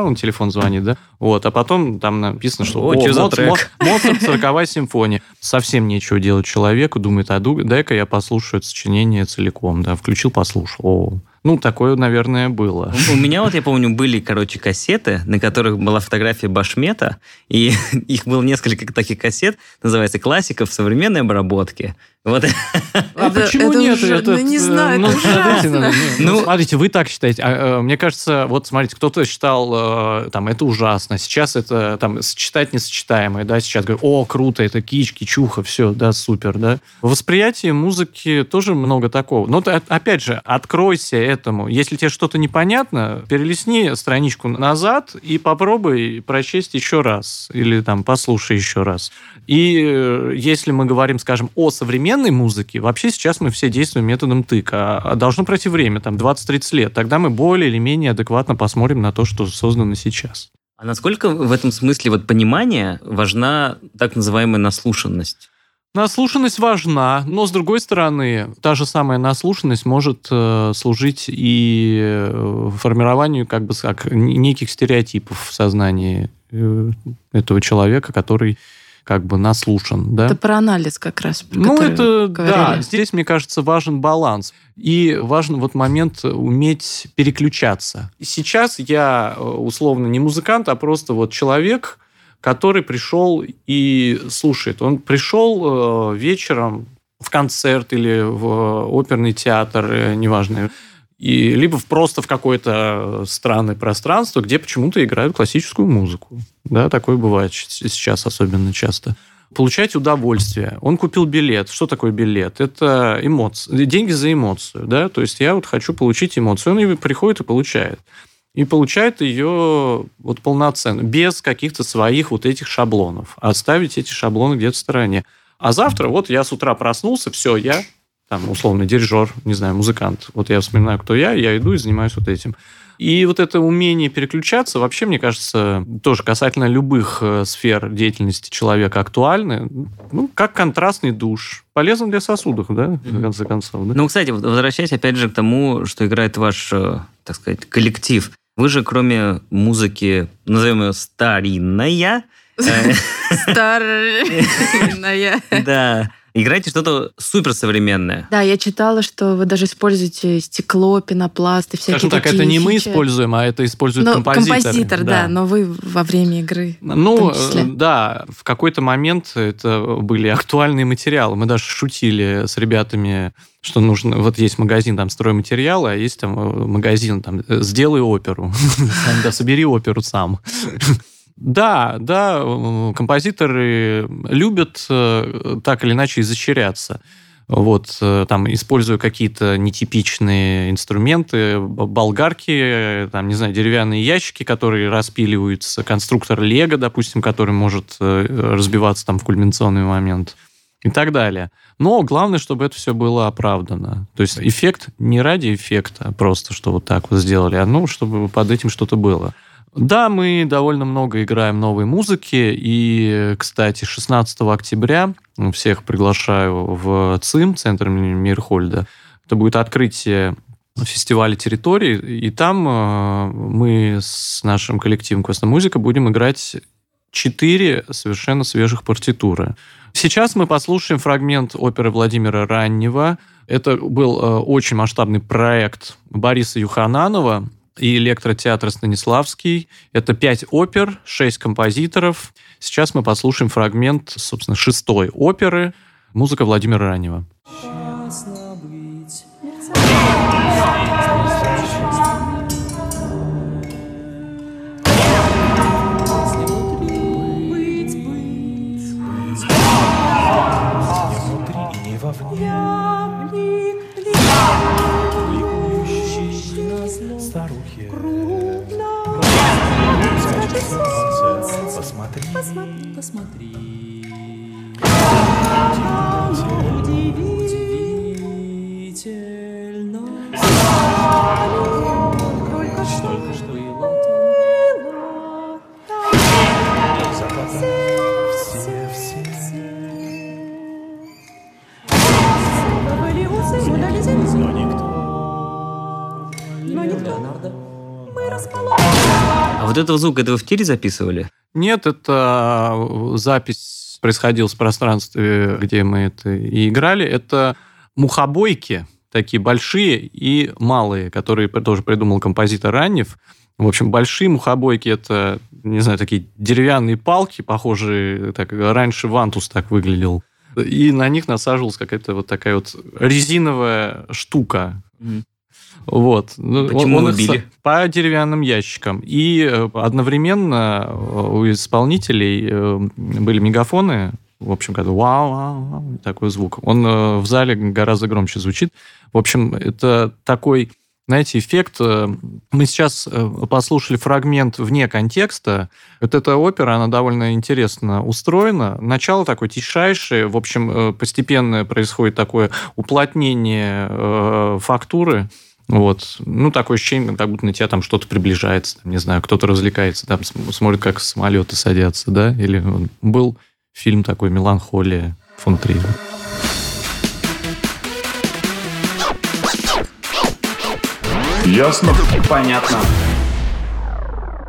он 0.05 0.15
телефон 0.15 0.51
звонит, 0.51 0.83
да? 0.83 0.97
Вот, 1.19 1.45
а 1.45 1.51
потом 1.51 2.01
там 2.01 2.19
написано, 2.19 2.65
что 2.65 2.81
о, 2.81 2.91
о 2.91 2.99
что 2.99 3.13
за 3.13 3.29
трек? 3.29 3.71
Моцарт, 3.79 4.21
40 4.21 4.67
симфония. 4.67 5.21
Совсем 5.39 5.87
нечего 5.87 6.19
делать 6.19 6.45
человеку, 6.45 6.99
думает, 6.99 7.31
а 7.31 7.39
дай-ка 7.39 7.93
я 7.93 8.05
послушаю 8.05 8.59
это 8.59 8.67
сочинение 8.67 9.23
целиком, 9.23 9.81
да, 9.81 9.95
включил, 9.95 10.29
послушал. 10.29 10.79
О, 10.83 11.19
ну, 11.43 11.57
такое, 11.57 11.95
наверное, 11.95 12.49
было. 12.49 12.93
У 13.11 13.15
меня 13.15 13.41
вот, 13.41 13.55
я 13.55 13.61
помню, 13.63 13.89
были, 13.89 14.19
короче, 14.19 14.59
кассеты, 14.59 15.21
на 15.25 15.39
которых 15.39 15.79
была 15.79 15.99
фотография 15.99 16.47
Башмета, 16.47 17.17
и 17.49 17.73
их 18.07 18.27
было 18.27 18.43
несколько 18.43 18.91
таких 18.93 19.17
кассет, 19.17 19.57
называется 19.81 20.19
«Классика 20.19 20.65
в 20.65 20.73
современной 20.73 21.21
обработке». 21.21 21.95
Вот. 22.23 22.45
А 22.93 23.27
это, 23.27 23.41
почему 23.41 23.71
это 23.71 23.79
нет? 23.79 23.97
Уже, 23.97 24.15
это, 24.15 24.31
ну, 24.33 24.37
не 24.37 24.59
знаю, 24.59 24.99
ну, 24.99 25.07
это 25.09 25.17
ужасно. 25.17 25.91
Ну, 26.19 26.33
ну, 26.33 26.43
смотрите, 26.43 26.77
вы 26.77 26.89
так 26.89 27.07
считаете. 27.07 27.41
А, 27.41 27.79
а, 27.79 27.81
мне 27.81 27.97
кажется, 27.97 28.45
вот 28.47 28.67
смотрите, 28.67 28.95
кто-то 28.95 29.25
считал, 29.25 30.25
э, 30.25 30.29
там, 30.29 30.47
это 30.47 30.63
ужасно. 30.65 31.17
Сейчас 31.17 31.55
это, 31.55 31.97
там, 31.99 32.21
сочетать 32.21 32.73
несочетаемое, 32.73 33.43
да, 33.43 33.59
сейчас 33.59 33.85
говорят, 33.85 34.03
о, 34.03 34.23
круто, 34.25 34.61
это 34.61 34.83
кич, 34.83 35.13
кичуха, 35.13 35.63
все, 35.63 35.93
да, 35.93 36.11
супер, 36.11 36.59
да. 36.59 36.77
В 37.01 37.09
восприятии 37.09 37.71
музыки 37.71 38.45
тоже 38.47 38.75
много 38.75 39.09
такого. 39.09 39.47
Но, 39.47 39.63
опять 39.87 40.21
же, 40.21 40.39
откройся 40.45 41.17
Поэтому, 41.31 41.69
если 41.69 41.95
тебе 41.95 42.09
что-то 42.09 42.37
непонятно, 42.37 43.23
перелистни 43.29 43.95
страничку 43.95 44.49
назад 44.49 45.15
и 45.15 45.37
попробуй 45.37 46.21
прочесть 46.21 46.73
еще 46.73 46.99
раз. 46.99 47.47
Или 47.53 47.79
там 47.79 48.03
послушай 48.03 48.57
еще 48.57 48.83
раз. 48.83 49.13
И 49.47 49.81
э, 49.81 50.33
если 50.35 50.71
мы 50.71 50.83
говорим, 50.85 51.19
скажем, 51.19 51.49
о 51.55 51.69
современной 51.71 52.31
музыке, 52.31 52.81
вообще 52.81 53.11
сейчас 53.11 53.39
мы 53.39 53.49
все 53.49 53.69
действуем 53.69 54.07
методом 54.07 54.43
тыка. 54.43 54.97
А 54.97 55.15
должно 55.15 55.45
пройти 55.45 55.69
время, 55.69 56.01
там, 56.01 56.15
20-30 56.15 56.75
лет. 56.75 56.93
Тогда 56.93 57.17
мы 57.17 57.29
более 57.29 57.69
или 57.69 57.77
менее 57.77 58.11
адекватно 58.11 58.57
посмотрим 58.57 59.01
на 59.01 59.13
то, 59.13 59.23
что 59.23 59.47
создано 59.47 59.95
сейчас. 59.95 60.49
А 60.75 60.83
насколько 60.85 61.29
в 61.29 61.53
этом 61.53 61.71
смысле 61.71 62.11
вот 62.11 62.27
понимание 62.27 62.99
важна 63.03 63.77
так 63.97 64.17
называемая 64.17 64.59
наслушанность? 64.59 65.49
Наслушанность 65.93 66.57
важна, 66.57 67.23
но 67.27 67.45
с 67.45 67.51
другой 67.51 67.81
стороны, 67.81 68.53
та 68.61 68.75
же 68.75 68.85
самая 68.85 69.17
наслушанность 69.17 69.85
может 69.85 70.27
э, 70.31 70.71
служить 70.73 71.25
и 71.27 71.99
э, 72.01 72.69
формированию 72.77 73.45
как 73.45 73.65
бы 73.65 73.73
как 73.73 74.09
неких 74.09 74.69
стереотипов 74.69 75.49
в 75.49 75.53
сознании 75.53 76.29
э, 76.51 76.91
этого 77.33 77.59
человека, 77.59 78.13
который 78.13 78.57
как 79.03 79.25
бы 79.25 79.37
наслушан, 79.37 80.15
да? 80.15 80.27
Это 80.27 80.35
про 80.35 80.57
анализ 80.57 80.97
как 80.97 81.19
раз. 81.21 81.43
Ну, 81.51 81.81
это, 81.81 82.27
говорили. 82.29 82.55
да, 82.55 82.81
здесь, 82.81 83.11
мне 83.11 83.25
кажется, 83.25 83.61
важен 83.61 83.99
баланс. 83.99 84.53
И 84.77 85.17
важен 85.21 85.59
вот 85.59 85.75
момент 85.75 86.23
уметь 86.23 87.07
переключаться. 87.15 88.11
Сейчас 88.21 88.79
я, 88.79 89.35
э, 89.35 89.41
условно, 89.41 90.07
не 90.07 90.19
музыкант, 90.19 90.69
а 90.69 90.75
просто 90.75 91.13
вот 91.13 91.33
человек, 91.33 91.99
который 92.41 92.81
пришел 92.81 93.43
и 93.67 94.21
слушает. 94.29 94.81
Он 94.81 94.97
пришел 94.97 96.13
э, 96.13 96.17
вечером 96.17 96.87
в 97.19 97.29
концерт 97.29 97.93
или 97.93 98.21
в 98.21 98.87
оперный 98.91 99.31
театр, 99.31 99.87
э, 99.91 100.15
неважно, 100.15 100.71
и 101.19 101.53
либо 101.53 101.79
просто 101.87 102.23
в 102.23 102.27
какое-то 102.27 103.25
странное 103.27 103.75
пространство, 103.75 104.41
где 104.41 104.57
почему-то 104.57 105.03
играют 105.03 105.35
классическую 105.35 105.87
музыку. 105.87 106.41
Да, 106.65 106.89
такое 106.89 107.15
бывает 107.15 107.53
сейчас 107.53 108.25
особенно 108.25 108.73
часто. 108.73 109.15
Получать 109.53 109.95
удовольствие. 109.95 110.79
Он 110.81 110.97
купил 110.97 111.25
билет. 111.25 111.69
Что 111.69 111.85
такое 111.85 112.11
билет? 112.11 112.59
Это 112.59 113.19
эмоции. 113.21 113.85
Деньги 113.85 114.11
за 114.11 114.33
эмоцию. 114.33 114.87
Да? 114.87 115.09
То 115.09 115.21
есть 115.21 115.41
я 115.41 115.53
вот 115.53 115.65
хочу 115.65 115.93
получить 115.93 116.39
эмоцию. 116.39 116.73
Он 116.73 116.79
и 116.79 116.95
приходит 116.95 117.41
и 117.41 117.43
получает 117.43 117.99
и 118.53 118.65
получает 118.65 119.21
ее 119.21 120.05
вот 120.19 120.41
полноценно, 120.41 121.01
без 121.01 121.41
каких-то 121.41 121.83
своих 121.83 122.31
вот 122.31 122.45
этих 122.45 122.67
шаблонов. 122.67 123.37
Оставить 123.39 123.97
эти 123.97 124.11
шаблоны 124.11 124.55
где-то 124.55 124.75
в 124.75 124.79
стороне. 124.79 125.23
А 125.57 125.71
завтра 125.71 126.07
вот 126.07 126.29
я 126.29 126.43
с 126.43 126.51
утра 126.51 126.75
проснулся, 126.75 127.31
все, 127.31 127.55
я 127.55 127.83
там, 128.31 128.49
условно, 128.49 128.85
дирижер, 128.85 129.29
не 129.43 129.53
знаю, 129.53 129.75
музыкант. 129.75 130.29
Вот 130.33 130.49
я 130.49 130.61
вспоминаю, 130.61 130.97
кто 130.99 131.13
я, 131.13 131.33
я 131.33 131.57
иду 131.57 131.73
и 131.73 131.77
занимаюсь 131.77 132.15
вот 132.15 132.29
этим. 132.29 132.55
И 132.97 133.25
вот 133.25 133.41
это 133.41 133.59
умение 133.59 134.07
переключаться, 134.07 134.79
вообще, 134.79 135.05
мне 135.05 135.19
кажется, 135.19 135.85
тоже 136.01 136.23
касательно 136.23 136.63
любых 136.63 137.17
э, 137.21 137.43
сфер 137.45 137.89
деятельности 137.89 138.49
человека 138.49 139.01
актуальны. 139.01 139.67
Ну, 140.13 140.29
как 140.33 140.53
контрастный 140.53 141.11
душ. 141.11 141.65
Полезно 141.73 142.09
для 142.09 142.21
сосудов, 142.21 142.67
да, 142.69 142.99
в 143.03 143.21
конце 143.21 143.43
концов. 143.43 143.85
Да? 143.87 143.95
Ну, 143.95 144.07
кстати, 144.07 144.29
возвращаясь 144.29 144.93
опять 144.93 145.17
же 145.17 145.29
к 145.29 145.33
тому, 145.33 145.85
что 145.85 146.05
играет 146.05 146.37
ваш, 146.37 146.71
э, 146.71 146.99
так 147.25 147.35
сказать, 147.35 147.65
коллектив. 147.65 148.31
Вы 148.57 148.69
же, 148.69 148.83
кроме 148.83 149.41
музыки, 149.49 150.27
назовем 150.45 150.83
ее 150.83 150.93
старинная... 150.93 152.23
Старинная. 153.47 155.41
Да. 155.63 156.11
Играете 156.33 156.69
что-то 156.69 157.11
суперсовременное. 157.17 158.27
Да, 158.31 158.41
я 158.41 158.57
читала, 158.57 159.01
что 159.01 159.35
вы 159.35 159.45
даже 159.45 159.65
используете 159.65 160.39
стекло, 160.39 161.01
пенопласт 161.01 161.73
и 161.73 161.77
всякие 161.77 161.99
Скажем 161.99 162.09
так, 162.09 162.25
это 162.25 162.45
не 162.45 162.59
мы 162.59 162.77
используем, 162.77 163.35
а 163.35 163.45
это 163.45 163.65
использует 163.65 164.05
но, 164.05 164.13
композитор. 164.13 164.61
Композитор, 164.61 164.99
да. 164.99 165.23
да, 165.23 165.27
но 165.27 165.45
вы 165.45 165.65
во 165.65 166.03
время 166.03 166.39
игры. 166.39 166.77
Ну, 166.79 167.33
да, 167.65 168.25
в 168.29 168.43
какой-то 168.43 168.81
момент 168.81 169.33
это 169.35 169.97
были 169.99 170.29
актуальные 170.29 170.85
материалы. 170.85 171.35
Мы 171.35 171.47
даже 171.47 171.65
шутили 171.65 172.43
с 172.47 172.57
ребятами, 172.57 173.33
что 173.59 173.81
нужно... 173.81 174.17
Вот 174.17 174.37
есть 174.37 174.57
магазин 174.57 174.95
там 174.95 175.09
стройматериалы, 175.09 175.91
а 175.91 175.95
есть 175.95 176.19
там 176.19 176.39
э, 176.39 176.65
магазин 176.65 177.21
там 177.21 177.43
«Сделай 177.47 178.01
оперу». 178.01 178.53
Да, 179.23 179.31
собери 179.31 179.65
оперу 179.65 180.01
сам. 180.01 180.39
Да, 181.35 181.97
да, 181.99 182.41
композиторы 182.95 184.07
любят 184.29 184.85
э, 184.89 185.59
так 185.63 185.83
или 185.83 185.93
иначе 185.93 186.21
изощряться. 186.21 187.01
Вот, 187.47 187.97
э, 187.99 188.25
там, 188.29 188.51
используя 188.53 188.97
какие-то 188.97 189.57
нетипичные 189.57 190.69
инструменты, 190.69 191.59
болгарки, 191.59 193.09
там, 193.11 193.27
не 193.27 193.33
знаю, 193.33 193.53
деревянные 193.53 194.01
ящики, 194.01 194.43
которые 194.43 194.89
распиливаются, 194.89 195.83
конструктор 195.83 196.41
Лего, 196.41 196.77
допустим, 196.77 197.21
который 197.21 197.51
может 197.51 197.97
э, 197.99 198.25
разбиваться 198.29 199.05
там 199.05 199.19
в 199.19 199.25
кульминационный 199.25 199.83
момент 199.83 200.37
и 200.83 200.89
так 200.89 201.11
далее. 201.11 201.51
Но 201.77 202.03
главное, 202.03 202.39
чтобы 202.39 202.65
это 202.65 202.75
все 202.75 202.93
было 202.93 203.27
оправдано. 203.27 204.07
То 204.15 204.21
есть 204.21 204.39
эффект 204.39 204.87
не 204.97 205.21
ради 205.21 205.53
эффекта, 205.53 206.13
просто 206.17 206.53
что 206.53 206.71
вот 206.71 206.85
так 206.85 207.11
вот 207.11 207.19
сделали, 207.19 207.55
а 207.55 207.65
ну, 207.65 207.85
чтобы 207.85 208.29
под 208.29 208.49
этим 208.49 208.69
что-то 208.69 208.95
было. 208.95 209.33
Да, 209.75 210.09
мы 210.09 210.45
довольно 210.45 210.83
много 210.83 211.23
играем 211.23 211.59
новой 211.59 211.85
музыки. 211.85 212.53
И, 212.55 213.35
кстати, 213.37 213.85
16 213.85 214.41
октября 214.41 215.13
всех 215.53 215.83
приглашаю 215.83 216.75
в 216.75 217.17
ЦИМ, 217.21 217.55
Центр 217.55 217.87
Мирхольда. 217.87 218.87
Это 219.25 219.35
будет 219.35 219.55
открытие 219.55 220.35
фестиваля 220.77 221.35
территории, 221.35 221.97
и 221.97 222.29
там 222.31 222.67
э, 222.67 223.25
мы 223.33 223.99
с 224.01 224.43
нашим 224.43 224.79
коллективом 224.79 225.23
Квеста 225.23 225.45
Музыка 225.45 225.79
будем 225.79 226.09
играть 226.09 226.57
четыре 227.11 227.83
совершенно 227.89 228.43
свежих 228.43 228.83
партитуры. 228.83 229.55
Сейчас 229.93 230.35
мы 230.35 230.47
послушаем 230.47 230.99
фрагмент 230.99 231.55
оперы 231.55 231.91
Владимира 231.91 232.47
Раннего. 232.47 233.17
Это 233.47 233.75
был 233.75 234.19
э, 234.19 234.39
очень 234.39 234.77
масштабный 234.77 235.19
проект 235.19 235.97
Бориса 236.09 236.59
Юхананова, 236.59 237.49
и 237.81 237.97
электротеатр 237.97 238.71
Станиславский. 238.71 239.67
Это 239.93 240.13
пять 240.13 240.45
опер, 240.51 240.99
шесть 241.03 241.37
композиторов. 241.37 242.33
Сейчас 242.59 242.93
мы 242.93 243.03
послушаем 243.03 243.49
фрагмент, 243.49 244.13
собственно, 244.15 244.55
шестой 244.55 245.09
оперы. 245.09 245.73
Музыка 246.13 246.45
Владимира 246.45 246.89
Ранева. 246.89 247.25
посмотри, 249.71 250.30
посмотри. 273.21 274.05
Удивительно. 279.01 280.01
Только 282.51 282.83
что 282.85 283.07
было 283.07 283.33
все, 288.37 288.89
все, 288.93 289.19
все. 289.33 289.63
Но 294.37 294.51
никто. 294.51 294.85
Но 296.63 296.81
никто. 296.85 297.11
Мы 298.13 298.21
расположены. 298.29 298.81
А 299.59 299.65
вот 299.67 299.77
этого 299.77 299.97
звука, 299.97 300.21
это 300.21 300.31
вы 300.31 300.37
в 300.37 300.43
тире 300.45 300.65
записывали? 300.65 301.29
Нет, 301.53 301.85
это 301.85 302.73
запись 303.17 303.97
происходила 304.01 304.47
в 304.47 304.55
пространстве, 304.57 305.57
где 305.61 305.83
мы 305.83 305.99
это 305.99 306.31
и 306.33 306.69
играли. 306.69 307.05
Это 307.05 307.55
мухобойки, 307.95 308.87
такие 309.11 309.39
большие 309.39 309.99
и 309.99 310.51
малые, 310.59 311.11
которые 311.11 311.47
тоже 311.47 311.83
придумал 311.83 312.19
композитор 312.19 312.73
Раннев. 312.73 313.17
В 313.57 313.67
общем, 313.67 313.91
большие 313.91 314.29
мухобойки– 314.29 314.89
это, 314.89 315.39
не 315.63 315.81
знаю, 315.81 315.99
такие 315.99 316.25
деревянные 316.35 316.97
палки, 316.97 317.41
похожие, 317.41 318.31
так, 318.33 318.51
раньше 318.51 319.07
вантус 319.07 319.49
так 319.49 319.69
выглядел. 319.69 320.23
И 320.55 320.91
на 320.91 321.07
них 321.09 321.27
насаживалась 321.27 321.77
какая-то 321.77 322.15
вот 322.15 322.27
такая 322.27 322.55
вот 322.55 322.75
резиновая 322.99 324.05
штука. 324.09 324.81
Mm. 324.99 325.23
Вот. 325.85 326.33
Ну, 326.37 326.67
Почему 326.67 326.97
он, 326.97 327.05
он 327.05 327.13
убили? 327.13 327.43
По 327.61 327.87
деревянным 327.87 328.41
ящикам. 328.41 329.01
И 329.03 329.41
э, 329.41 329.69
одновременно 329.73 330.87
э, 330.87 330.93
у 330.93 331.51
исполнителей 331.51 332.47
э, 332.49 332.89
были 332.95 333.39
мегафоны, 333.39 334.13
в 334.39 334.51
общем, 334.51 334.73
когда 334.73 334.91
вау, 334.91 335.31
вау, 335.31 335.61
вау, 335.63 335.97
такой 336.03 336.29
звук. 336.31 336.59
Он 336.63 337.19
в 337.19 337.25
зале 337.27 337.55
гораздо 337.55 338.07
громче 338.07 338.39
звучит. 338.39 338.73
В 339.13 339.17
общем, 339.17 339.53
это 339.53 340.13
такой 340.23 340.71
знаете, 341.07 341.39
эффект. 341.39 341.79
Мы 341.79 342.65
сейчас 342.65 343.07
послушали 343.49 343.97
фрагмент 343.97 344.59
вне 344.59 344.87
контекста. 344.87 345.69
Вот 345.99 346.15
эта 346.15 346.37
опера, 346.37 346.75
она 346.75 346.87
довольно 346.87 347.33
интересно 347.33 348.03
устроена. 348.03 348.77
Начало 348.79 349.25
такое 349.25 349.49
тишайшее. 349.49 350.27
В 350.27 350.37
общем, 350.37 350.95
постепенно 350.97 351.65
происходит 351.65 352.15
такое 352.15 352.49
уплотнение 352.77 354.59
фактуры. 354.59 355.29
Вот. 355.67 356.17
Ну, 356.19 356.51
такое 356.51 356.75
ощущение, 356.75 357.15
как 357.15 357.29
будто 357.29 357.45
на 357.45 357.53
тебя 357.53 357.67
там 357.67 357.81
что-то 357.81 358.07
приближается. 358.07 358.79
Там, 358.81 358.91
не 358.91 358.97
знаю, 358.97 359.21
кто-то 359.21 359.47
развлекается, 359.47 360.05
там 360.05 360.23
см- 360.23 360.53
смотрит, 360.53 360.81
как 360.81 360.99
самолеты 360.99 361.55
садятся, 361.55 362.11
да? 362.11 362.31
Или 362.31 362.63
был 363.01 363.37
фильм 363.73 364.03
такой 364.03 364.29
«Меланхолия» 364.29 365.15
фон 365.37 365.57
Триера. 365.57 365.87
Ясно? 371.45 371.93
Понятно. 372.29 372.77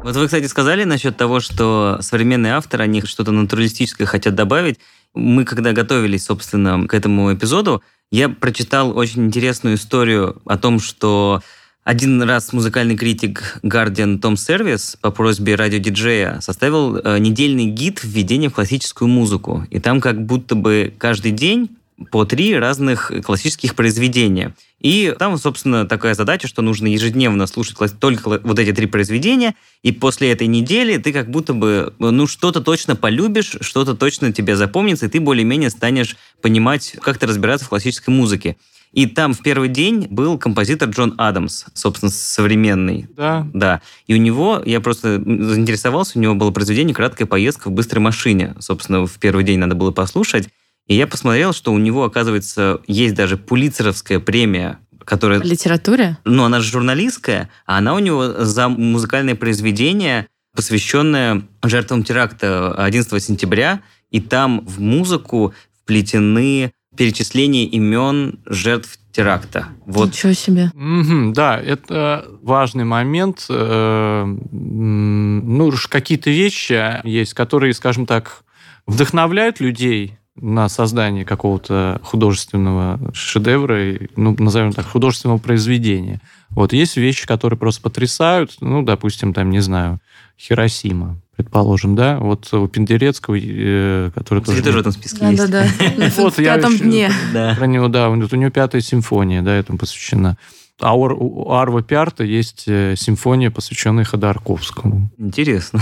Вот 0.02 0.16
вы, 0.16 0.26
кстати, 0.26 0.46
сказали 0.46 0.84
насчет 0.84 1.16
того, 1.16 1.40
что 1.40 1.98
современные 2.00 2.54
авторы, 2.54 2.84
они 2.84 3.02
что-то 3.02 3.30
натуралистическое 3.30 4.06
хотят 4.06 4.34
добавить. 4.34 4.78
Мы, 5.14 5.44
когда 5.44 5.72
готовились, 5.72 6.24
собственно, 6.24 6.86
к 6.86 6.94
этому 6.94 7.32
эпизоду, 7.32 7.82
я 8.10 8.28
прочитал 8.28 8.96
очень 8.96 9.26
интересную 9.26 9.76
историю 9.76 10.40
о 10.46 10.58
том, 10.58 10.80
что 10.80 11.42
один 11.84 12.22
раз 12.22 12.52
музыкальный 12.52 12.96
критик 12.96 13.58
Guardian 13.62 14.18
Том 14.18 14.36
Сервис 14.36 14.96
по 15.00 15.10
просьбе 15.10 15.56
радиодиджея 15.56 16.40
составил 16.40 16.96
э, 16.96 17.18
недельный 17.18 17.66
гид 17.66 18.00
введения 18.04 18.50
в 18.50 18.54
классическую 18.54 19.08
музыку. 19.08 19.66
И 19.70 19.80
там 19.80 20.00
как 20.00 20.24
будто 20.24 20.54
бы 20.54 20.94
каждый 20.96 21.32
день 21.32 21.70
по 22.10 22.24
три 22.24 22.56
разных 22.56 23.10
классических 23.24 23.74
произведения. 23.74 24.54
И 24.82 25.14
там, 25.16 25.38
собственно, 25.38 25.86
такая 25.86 26.14
задача, 26.14 26.48
что 26.48 26.60
нужно 26.60 26.88
ежедневно 26.88 27.46
слушать 27.46 27.76
только 28.00 28.28
вот 28.28 28.58
эти 28.58 28.72
три 28.72 28.86
произведения, 28.86 29.54
и 29.82 29.92
после 29.92 30.32
этой 30.32 30.48
недели 30.48 30.96
ты 30.96 31.12
как 31.12 31.30
будто 31.30 31.54
бы, 31.54 31.94
ну, 32.00 32.26
что-то 32.26 32.60
точно 32.60 32.96
полюбишь, 32.96 33.56
что-то 33.60 33.94
точно 33.94 34.32
тебе 34.32 34.56
запомнится, 34.56 35.06
и 35.06 35.08
ты 35.08 35.20
более-менее 35.20 35.70
станешь 35.70 36.16
понимать, 36.40 36.96
как 37.00 37.18
ты 37.18 37.26
разбираться 37.26 37.66
в 37.66 37.68
классической 37.68 38.10
музыке. 38.10 38.56
И 38.92 39.06
там 39.06 39.32
в 39.32 39.42
первый 39.42 39.68
день 39.68 40.06
был 40.10 40.36
композитор 40.36 40.90
Джон 40.90 41.14
Адамс, 41.16 41.64
собственно, 41.72 42.10
современный. 42.10 43.08
Да. 43.16 43.48
Да. 43.54 43.80
И 44.06 44.14
у 44.14 44.18
него, 44.18 44.62
я 44.66 44.80
просто 44.80 45.16
заинтересовался, 45.24 46.18
у 46.18 46.20
него 46.20 46.34
было 46.34 46.50
произведение 46.50 46.94
«Краткая 46.94 47.26
поездка 47.26 47.68
в 47.68 47.72
быстрой 47.72 48.02
машине». 48.02 48.54
Собственно, 48.58 49.06
в 49.06 49.14
первый 49.18 49.44
день 49.44 49.60
надо 49.60 49.74
было 49.74 49.92
послушать. 49.92 50.48
И 50.86 50.94
я 50.94 51.06
посмотрел, 51.06 51.52
что 51.52 51.72
у 51.72 51.78
него, 51.78 52.04
оказывается, 52.04 52.80
есть 52.86 53.14
даже 53.14 53.36
пулицеровская 53.36 54.18
премия, 54.20 54.78
которая... 55.04 55.40
В 55.40 55.44
литературе? 55.44 56.18
Ну, 56.24 56.44
она 56.44 56.60
же 56.60 56.70
журналистская, 56.70 57.50
а 57.66 57.78
она 57.78 57.94
у 57.94 57.98
него 57.98 58.44
за 58.44 58.68
музыкальное 58.68 59.34
произведение, 59.34 60.26
посвященное 60.54 61.42
жертвам 61.62 62.04
теракта 62.04 62.74
11 62.74 63.22
сентября, 63.22 63.80
и 64.10 64.20
там 64.20 64.66
в 64.66 64.80
музыку 64.80 65.54
вплетены 65.82 66.72
перечисления 66.96 67.66
имен 67.66 68.40
жертв 68.46 68.98
теракта. 69.12 69.68
Вот 69.86 70.08
Ничего 70.08 70.32
себе. 70.32 70.70
Мгм, 70.74 71.32
да, 71.32 71.58
это 71.60 72.26
важный 72.42 72.84
момент. 72.84 73.46
Э, 73.48 74.24
Ну, 74.24 75.66
уж 75.66 75.86
какие-то 75.86 76.30
вещи 76.30 77.00
есть, 77.04 77.34
которые, 77.34 77.74
скажем 77.74 78.06
так, 78.06 78.42
вдохновляют 78.86 79.60
людей 79.60 80.18
на 80.36 80.68
создание 80.68 81.24
какого-то 81.24 82.00
художественного 82.02 82.98
шедевра, 83.12 83.98
ну, 84.16 84.34
назовем 84.38 84.72
так, 84.72 84.86
художественного 84.86 85.38
произведения. 85.38 86.20
Вот 86.50 86.72
есть 86.72 86.96
вещи, 86.96 87.26
которые 87.26 87.58
просто 87.58 87.82
потрясают, 87.82 88.56
ну, 88.60 88.82
допустим, 88.82 89.34
там, 89.34 89.50
не 89.50 89.60
знаю, 89.60 90.00
Хиросима, 90.38 91.20
предположим, 91.36 91.94
да, 91.94 92.18
вот 92.18 92.52
у 92.52 92.66
Пендерецкого, 92.66 93.36
э, 93.38 94.10
который 94.14 94.40
Кстати, 94.40 94.58
тоже... 94.58 94.62
тоже 94.64 94.78
в 94.78 94.80
этом 94.80 94.92
списке 94.92 95.26
есть. 95.26 95.36
Да-да-да. 95.38 96.10
Вот 96.16 96.34
В 96.34 96.38
я 96.38 96.56
пятом 96.56 96.78
дне. 96.78 97.10
Да. 97.32 97.54
Про 97.56 97.66
него, 97.66 97.88
да, 97.88 98.08
у 98.08 98.14
него 98.14 98.50
пятая 98.50 98.80
симфония, 98.80 99.42
да, 99.42 99.54
этому 99.54 99.78
посвящена. 99.78 100.36
А 100.80 100.96
у, 100.96 101.50
Арва 101.50 101.82
Пярта 101.82 102.24
есть 102.24 102.64
э, 102.66 102.94
симфония, 102.96 103.50
посвященная 103.50 104.04
Ходорковскому, 104.04 105.10
Интересно. 105.18 105.80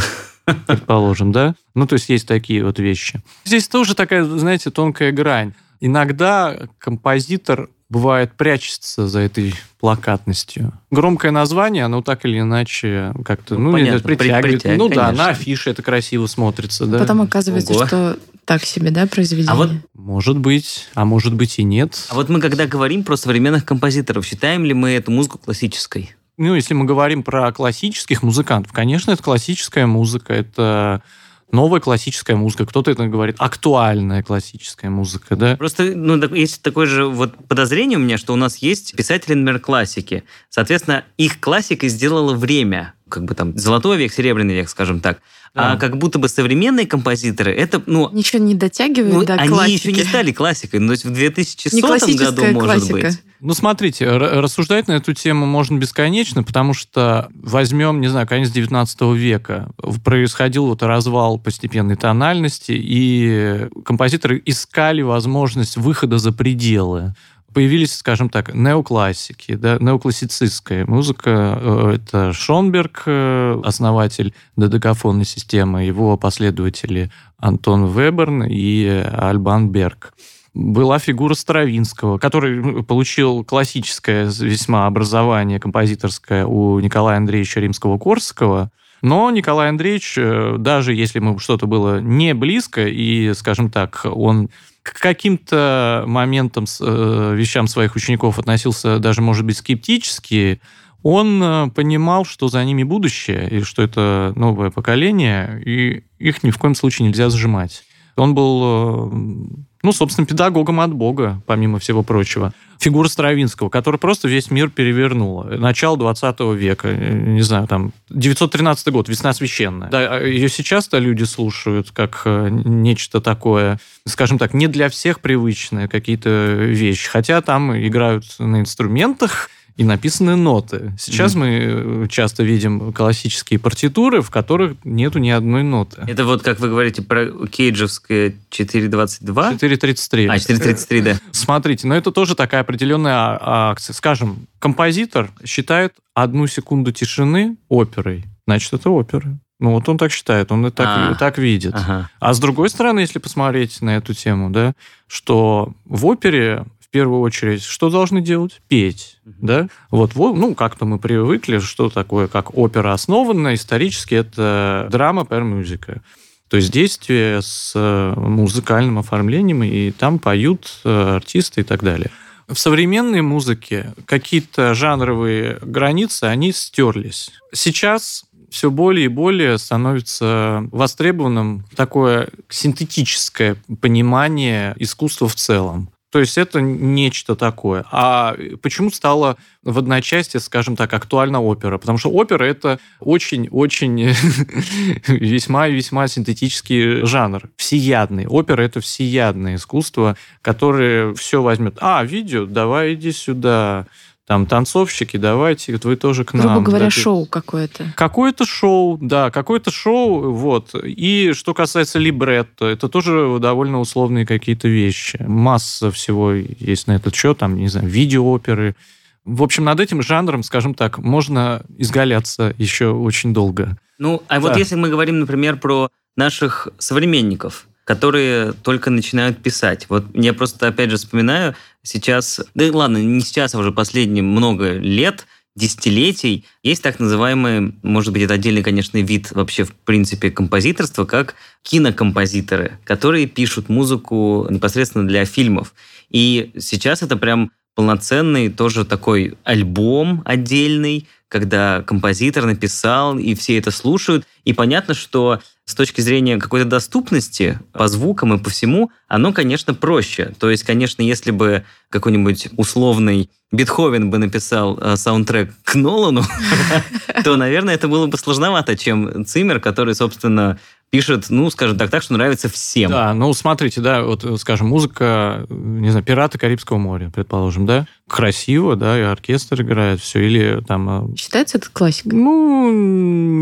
Предположим, 0.66 1.32
да? 1.32 1.54
Ну, 1.74 1.86
то 1.86 1.94
есть 1.94 2.08
есть 2.08 2.26
такие 2.28 2.64
вот 2.64 2.78
вещи. 2.78 3.20
Здесь 3.44 3.68
тоже 3.68 3.94
такая, 3.94 4.24
знаете, 4.24 4.70
тонкая 4.70 5.12
грань. 5.12 5.52
Иногда 5.80 6.56
композитор 6.78 7.70
бывает 7.88 8.34
прячется 8.36 9.08
за 9.08 9.18
этой 9.20 9.54
плакатностью. 9.80 10.72
Громкое 10.90 11.32
название, 11.32 11.84
оно 11.84 12.02
так 12.02 12.24
или 12.24 12.38
иначе 12.40 13.12
как-то, 13.24 13.56
Ну, 13.56 13.66
ну, 13.66 13.72
понятно, 13.72 14.00
при- 14.00 14.14
притягивает. 14.14 14.42
притягивает, 14.62 14.78
ну 14.78 14.88
да, 14.88 15.06
конечно. 15.06 15.24
на 15.24 15.30
афише 15.30 15.70
это 15.70 15.82
красиво 15.82 16.26
смотрится, 16.26 16.86
да. 16.86 16.98
Потом 16.98 17.22
оказывается, 17.22 17.72
Ого. 17.72 17.86
что 17.86 18.18
так 18.44 18.64
себе, 18.64 18.90
да, 18.90 19.06
произведение? 19.06 19.50
А 19.52 19.56
вот 19.56 19.70
Может 19.94 20.38
быть, 20.38 20.88
а 20.94 21.04
может 21.04 21.34
быть 21.34 21.58
и 21.58 21.62
нет. 21.64 22.06
А 22.10 22.14
вот 22.14 22.28
мы 22.28 22.40
когда 22.40 22.66
говорим 22.66 23.02
про 23.04 23.16
современных 23.16 23.64
композиторов, 23.64 24.24
считаем 24.24 24.64
ли 24.64 24.72
мы 24.74 24.90
эту 24.90 25.10
музыку 25.10 25.38
классической? 25.38 26.14
Ну, 26.36 26.54
если 26.54 26.74
мы 26.74 26.84
говорим 26.86 27.22
про 27.22 27.52
классических 27.52 28.22
музыкантов, 28.22 28.72
конечно, 28.72 29.10
это 29.10 29.22
классическая 29.22 29.86
музыка, 29.86 30.32
это 30.32 31.02
новая 31.52 31.80
классическая 31.80 32.36
музыка. 32.36 32.64
Кто-то 32.66 32.90
это 32.90 33.06
говорит 33.06 33.36
актуальная 33.38 34.22
классическая 34.22 34.88
музыка, 34.88 35.36
да? 35.36 35.56
Просто 35.56 35.84
ну, 35.94 36.16
есть 36.34 36.62
такое 36.62 36.86
же 36.86 37.06
вот 37.06 37.34
подозрение 37.48 37.98
у 37.98 38.02
меня, 38.02 38.18
что 38.18 38.32
у 38.32 38.36
нас 38.36 38.58
есть 38.58 38.94
писатели, 38.96 39.34
например, 39.34 39.60
классики. 39.60 40.24
Соответственно, 40.48 41.04
их 41.16 41.40
классикой 41.40 41.88
сделало 41.88 42.34
время, 42.34 42.94
как 43.08 43.24
бы 43.24 43.34
там 43.34 43.56
золотой 43.58 43.98
век, 43.98 44.12
серебряный 44.12 44.54
век, 44.54 44.68
скажем 44.68 45.00
так. 45.00 45.20
А 45.52 45.72
Да. 45.74 45.76
как 45.80 45.98
будто 45.98 46.20
бы 46.20 46.28
современные 46.28 46.86
композиторы, 46.86 47.52
это, 47.52 47.82
ну, 47.86 48.08
Ничего 48.12 48.40
не 48.40 48.54
дотягивает 48.54 49.12
ну, 49.12 49.24
до 49.24 49.34
они 49.34 49.48
классики. 49.48 49.88
еще 49.88 49.92
не 49.92 50.04
стали 50.04 50.30
классикой. 50.30 50.78
Ну, 50.78 50.86
то 50.86 50.92
есть 50.92 51.04
в 51.04 51.10
2100 51.12 51.76
Не 51.76 52.16
году, 52.16 52.44
может 52.52 52.60
классика. 52.88 52.94
быть. 53.08 53.22
Ну, 53.42 53.54
смотрите, 53.54 54.06
рассуждать 54.06 54.86
на 54.86 54.92
эту 54.92 55.14
тему 55.14 55.46
можно 55.46 55.78
бесконечно, 55.78 56.42
потому 56.42 56.74
что 56.74 57.30
возьмем, 57.34 58.00
не 58.02 58.08
знаю, 58.08 58.26
конец 58.26 58.50
19 58.50 59.00
века, 59.14 59.70
происходил 60.04 60.66
вот 60.66 60.82
развал 60.82 61.38
постепенной 61.38 61.96
тональности, 61.96 62.72
и 62.74 63.68
композиторы 63.84 64.42
искали 64.44 65.00
возможность 65.00 65.78
выхода 65.78 66.18
за 66.18 66.32
пределы. 66.32 67.14
Появились, 67.54 67.96
скажем 67.96 68.28
так, 68.28 68.54
неоклассики, 68.54 69.54
да, 69.54 69.78
неоклассицистская 69.80 70.86
музыка. 70.86 71.58
Э, 71.60 71.96
Это 71.96 72.32
Шонберг, 72.32 73.02
э, 73.06 73.60
основатель 73.64 74.34
додекафонной 74.54 75.24
системы, 75.24 75.82
его 75.82 76.16
последователи 76.16 77.10
Антон 77.38 77.86
Веберн 77.86 78.44
и 78.44 78.86
Альбан 78.86 79.70
Берг 79.70 80.12
была 80.54 80.98
фигура 80.98 81.34
Стравинского, 81.34 82.18
который 82.18 82.82
получил 82.82 83.44
классическое 83.44 84.24
весьма 84.24 84.86
образование 84.86 85.60
композиторское 85.60 86.44
у 86.44 86.80
Николая 86.80 87.18
Андреевича 87.18 87.60
Римского-Корсакова. 87.60 88.70
Но 89.02 89.30
Николай 89.30 89.68
Андреевич, 89.68 90.14
э, 90.18 90.56
даже 90.58 90.94
если 90.94 91.20
ему 91.20 91.38
что-то 91.38 91.66
было 91.66 92.00
не 92.00 92.34
близко, 92.34 92.86
и, 92.86 93.32
скажем 93.34 93.70
так, 93.70 94.04
он 94.04 94.50
к 94.82 94.98
каким-то 95.00 96.04
моментам, 96.06 96.64
э, 96.80 97.34
вещам 97.36 97.66
своих 97.66 97.96
учеников 97.96 98.38
относился 98.38 98.98
даже, 98.98 99.22
может 99.22 99.46
быть, 99.46 99.56
скептически, 99.56 100.60
он 101.02 101.42
э, 101.42 101.70
понимал, 101.70 102.26
что 102.26 102.48
за 102.48 102.62
ними 102.64 102.82
будущее, 102.82 103.48
и 103.48 103.62
что 103.62 103.82
это 103.82 104.34
новое 104.36 104.70
поколение, 104.70 105.62
и 105.64 106.04
их 106.18 106.42
ни 106.42 106.50
в 106.50 106.58
коем 106.58 106.74
случае 106.74 107.08
нельзя 107.08 107.30
зажимать. 107.30 107.84
Он 108.16 108.34
был, 108.34 109.10
ну, 109.82 109.92
собственно, 109.92 110.26
педагогом 110.26 110.80
от 110.80 110.92
Бога, 110.92 111.40
помимо 111.46 111.78
всего 111.78 112.02
прочего. 112.02 112.52
Фигура 112.78 113.08
Стравинского, 113.08 113.68
которая 113.68 113.98
просто 113.98 114.28
весь 114.28 114.50
мир 114.50 114.70
перевернула. 114.70 115.44
Начало 115.44 115.96
20 115.96 116.40
века, 116.54 116.88
э, 116.88 117.12
не 117.12 117.42
знаю, 117.42 117.66
там, 117.66 117.92
913 118.08 118.88
год, 118.88 119.08
«Весна 119.08 119.32
священная». 119.32 119.90
Да, 119.90 120.16
а 120.16 120.22
ее 120.22 120.48
сейчас-то 120.48 120.98
люди 120.98 121.24
слушают 121.24 121.90
как 121.92 122.22
э, 122.24 122.48
нечто 122.50 123.20
такое, 123.20 123.78
скажем 124.06 124.38
так, 124.38 124.54
не 124.54 124.66
для 124.66 124.88
всех 124.88 125.20
привычные 125.20 125.88
какие-то 125.88 126.56
вещи. 126.56 127.08
Хотя 127.08 127.40
там 127.40 127.76
играют 127.76 128.24
на 128.38 128.60
инструментах, 128.60 129.50
и 129.76 129.84
написаны 129.84 130.36
ноты. 130.36 130.92
Сейчас 130.98 131.34
мы 131.34 131.48
э, 132.04 132.06
часто 132.08 132.42
видим 132.42 132.92
классические 132.92 133.58
партитуры, 133.58 134.22
в 134.22 134.30
которых 134.30 134.76
нету 134.84 135.18
ни 135.18 135.30
одной 135.30 135.62
ноты. 135.62 136.02
Это 136.06 136.24
вот, 136.24 136.42
как 136.42 136.60
вы 136.60 136.68
говорите, 136.68 137.02
про 137.02 137.46
кейджевское 137.46 138.34
4.22? 138.50 139.58
4.33. 139.58 140.26
А, 140.26 140.36
4.33, 140.36 141.02
да. 141.02 141.16
Смотрите, 141.32 141.86
но 141.86 141.94
это 141.94 142.12
тоже 142.12 142.34
такая 142.34 142.62
определенная 142.62 143.14
а- 143.14 143.70
акция. 143.70 143.94
Скажем, 143.94 144.46
композитор 144.58 145.30
считает 145.44 145.94
одну 146.14 146.46
секунду 146.46 146.92
тишины 146.92 147.56
оперой. 147.68 148.24
Значит, 148.46 148.72
это 148.74 148.90
опера. 148.90 149.38
Ну, 149.60 149.72
вот 149.72 149.88
он 149.90 149.98
так 149.98 150.10
считает, 150.10 150.50
он 150.52 150.66
и 150.66 150.70
так, 150.70 150.86
А. 150.88 151.14
так 151.14 151.36
видит. 151.36 151.74
Ага. 151.74 152.10
А 152.18 152.32
с 152.32 152.40
другой 152.40 152.70
стороны, 152.70 153.00
если 153.00 153.18
посмотреть 153.18 153.82
на 153.82 153.96
эту 153.96 154.14
тему, 154.14 154.48
да, 154.50 154.72
что 155.06 155.74
в 155.84 156.06
опере 156.06 156.64
первую 156.90 157.20
очередь 157.20 157.62
что 157.62 157.90
должны 157.90 158.20
делать? 158.20 158.60
Петь, 158.68 159.18
да? 159.24 159.68
Вот, 159.90 160.14
вот, 160.14 160.36
ну, 160.36 160.54
как-то 160.54 160.84
мы 160.84 160.98
привыкли, 160.98 161.58
что 161.58 161.88
такое, 161.88 162.28
как 162.28 162.56
опера 162.56 162.92
основана 162.92 163.54
исторически, 163.54 164.14
это 164.14 164.88
драма 164.90 165.22
per 165.22 165.42
музыка. 165.42 166.02
То 166.48 166.56
есть 166.56 166.72
действие 166.72 167.42
с 167.42 167.72
э, 167.76 168.14
музыкальным 168.16 168.98
оформлением, 168.98 169.62
и 169.62 169.92
там 169.92 170.18
поют 170.18 170.80
э, 170.84 171.16
артисты 171.16 171.60
и 171.60 171.64
так 171.64 171.84
далее. 171.84 172.10
В 172.48 172.58
современной 172.58 173.22
музыке 173.22 173.94
какие-то 174.06 174.74
жанровые 174.74 175.58
границы, 175.62 176.24
они 176.24 176.50
стерлись. 176.50 177.30
Сейчас 177.52 178.24
все 178.50 178.72
более 178.72 179.04
и 179.04 179.08
более 179.08 179.56
становится 179.58 180.68
востребованным 180.72 181.64
такое 181.76 182.28
синтетическое 182.48 183.56
понимание 183.80 184.74
искусства 184.76 185.28
в 185.28 185.36
целом. 185.36 185.90
То 186.10 186.18
есть 186.18 186.36
это 186.38 186.60
нечто 186.60 187.36
такое. 187.36 187.84
А 187.92 188.36
почему 188.62 188.90
стало 188.90 189.36
в 189.62 189.78
одночасье, 189.78 190.40
скажем 190.40 190.74
так, 190.74 190.92
актуальна 190.92 191.40
опера? 191.40 191.78
Потому 191.78 191.98
что 191.98 192.10
опера— 192.10 192.44
это 192.46 192.80
очень-очень 192.98 194.00
весьма-весьма 195.06 196.08
синтетический 196.08 197.06
жанр. 197.06 197.48
Всеядный. 197.56 198.26
Опера— 198.26 198.62
это 198.64 198.80
всеядное 198.80 199.54
искусство, 199.54 200.16
которое 200.42 201.14
все 201.14 201.42
возьмет. 201.42 201.76
А, 201.80 202.02
видео, 202.04 202.44
давай 202.44 202.94
иди 202.94 203.12
сюда 203.12 203.86
там 204.30 204.46
танцовщики, 204.46 205.16
давайте, 205.16 205.76
вы 205.82 205.96
тоже 205.96 206.24
к 206.24 206.34
нам. 206.34 206.46
Грубо 206.46 206.60
говоря, 206.60 206.84
да, 206.84 206.90
шоу 206.90 207.26
какое-то. 207.26 207.92
Какое-то 207.96 208.46
шоу, 208.46 208.96
да, 208.96 209.32
какое-то 209.32 209.72
шоу, 209.72 210.30
вот. 210.32 210.72
И 210.84 211.32
что 211.32 211.52
касается 211.52 211.98
либретто, 211.98 212.66
это 212.66 212.88
тоже 212.88 213.38
довольно 213.40 213.80
условные 213.80 214.24
какие-то 214.24 214.68
вещи. 214.68 215.20
Масса 215.26 215.90
всего 215.90 216.30
есть 216.30 216.86
на 216.86 216.92
этот 216.92 217.12
счет, 217.12 217.38
там, 217.38 217.56
не 217.56 217.66
знаю, 217.66 217.88
видеооперы. 217.88 218.76
В 219.24 219.42
общем, 219.42 219.64
над 219.64 219.80
этим 219.80 220.00
жанром, 220.00 220.44
скажем 220.44 220.74
так, 220.74 220.98
можно 220.98 221.62
изгаляться 221.76 222.54
еще 222.56 222.90
очень 222.90 223.34
долго. 223.34 223.78
Ну, 223.98 224.22
а 224.28 224.34
да. 224.34 224.40
вот 224.42 224.56
если 224.56 224.76
мы 224.76 224.90
говорим, 224.90 225.18
например, 225.18 225.56
про 225.56 225.90
наших 226.16 226.68
современников, 226.78 227.66
которые 227.90 228.52
только 228.52 228.88
начинают 228.88 229.42
писать. 229.42 229.86
Вот 229.88 230.04
я 230.14 230.32
просто, 230.32 230.68
опять 230.68 230.90
же, 230.90 230.96
вспоминаю 230.96 231.56
сейчас, 231.82 232.40
да 232.54 232.70
ладно, 232.72 232.98
не 232.98 233.20
сейчас, 233.20 233.52
а 233.52 233.58
уже 233.58 233.72
последние 233.72 234.22
много 234.22 234.74
лет, 234.74 235.26
десятилетий, 235.56 236.44
есть 236.62 236.84
так 236.84 237.00
называемый, 237.00 237.74
может 237.82 238.12
быть, 238.12 238.22
это 238.22 238.34
отдельный, 238.34 238.62
конечно, 238.62 238.98
вид 238.98 239.32
вообще, 239.32 239.64
в 239.64 239.72
принципе, 239.72 240.30
композиторства, 240.30 241.04
как 241.04 241.34
кинокомпозиторы, 241.64 242.78
которые 242.84 243.26
пишут 243.26 243.68
музыку 243.68 244.46
непосредственно 244.48 245.08
для 245.08 245.24
фильмов. 245.24 245.74
И 246.10 246.52
сейчас 246.60 247.02
это 247.02 247.16
прям 247.16 247.50
полноценный 247.80 248.50
тоже 248.50 248.84
такой 248.84 249.38
альбом 249.42 250.20
отдельный, 250.26 251.08
когда 251.28 251.80
композитор 251.80 252.44
написал, 252.44 253.18
и 253.18 253.34
все 253.34 253.56
это 253.56 253.70
слушают. 253.70 254.26
И 254.44 254.52
понятно, 254.52 254.92
что 254.92 255.40
с 255.64 255.74
точки 255.74 256.02
зрения 256.02 256.36
какой-то 256.36 256.66
доступности 256.66 257.58
по 257.72 257.88
звукам 257.88 258.34
и 258.34 258.38
по 258.38 258.50
всему, 258.50 258.90
оно, 259.08 259.32
конечно, 259.32 259.72
проще. 259.72 260.34
То 260.38 260.50
есть, 260.50 260.64
конечно, 260.64 261.00
если 261.00 261.30
бы 261.30 261.64
какой-нибудь 261.88 262.48
условный 262.58 263.30
Бетховен 263.50 264.10
бы 264.10 264.18
написал 264.18 264.78
э, 264.78 264.96
саундтрек 264.96 265.50
к 265.64 265.74
Нолану, 265.74 266.22
то, 267.24 267.36
наверное, 267.36 267.76
это 267.76 267.88
было 267.88 268.08
бы 268.08 268.18
сложновато, 268.18 268.76
чем 268.76 269.24
Циммер, 269.24 269.58
который, 269.58 269.94
собственно, 269.94 270.58
пишет, 270.90 271.26
ну, 271.30 271.48
скажем 271.50 271.78
так, 271.78 271.90
так, 271.90 272.02
что 272.02 272.14
нравится 272.14 272.48
всем. 272.48 272.90
Да, 272.90 273.14
ну, 273.14 273.32
смотрите, 273.32 273.80
да, 273.80 274.02
вот, 274.02 274.24
скажем, 274.40 274.68
музыка, 274.68 275.46
не 275.48 275.90
знаю, 275.90 276.04
«Пираты 276.04 276.36
Карибского 276.36 276.78
моря», 276.78 277.10
предположим, 277.14 277.64
да? 277.64 277.86
Красиво, 278.08 278.74
да, 278.74 278.98
и 278.98 279.02
оркестр 279.02 279.62
играет, 279.62 280.00
все, 280.00 280.20
или 280.20 280.60
там... 280.66 281.12
Э, 281.12 281.16
Считается 281.16 281.58
это 281.58 281.70
классикой? 281.70 282.18
Ну, 282.18 282.72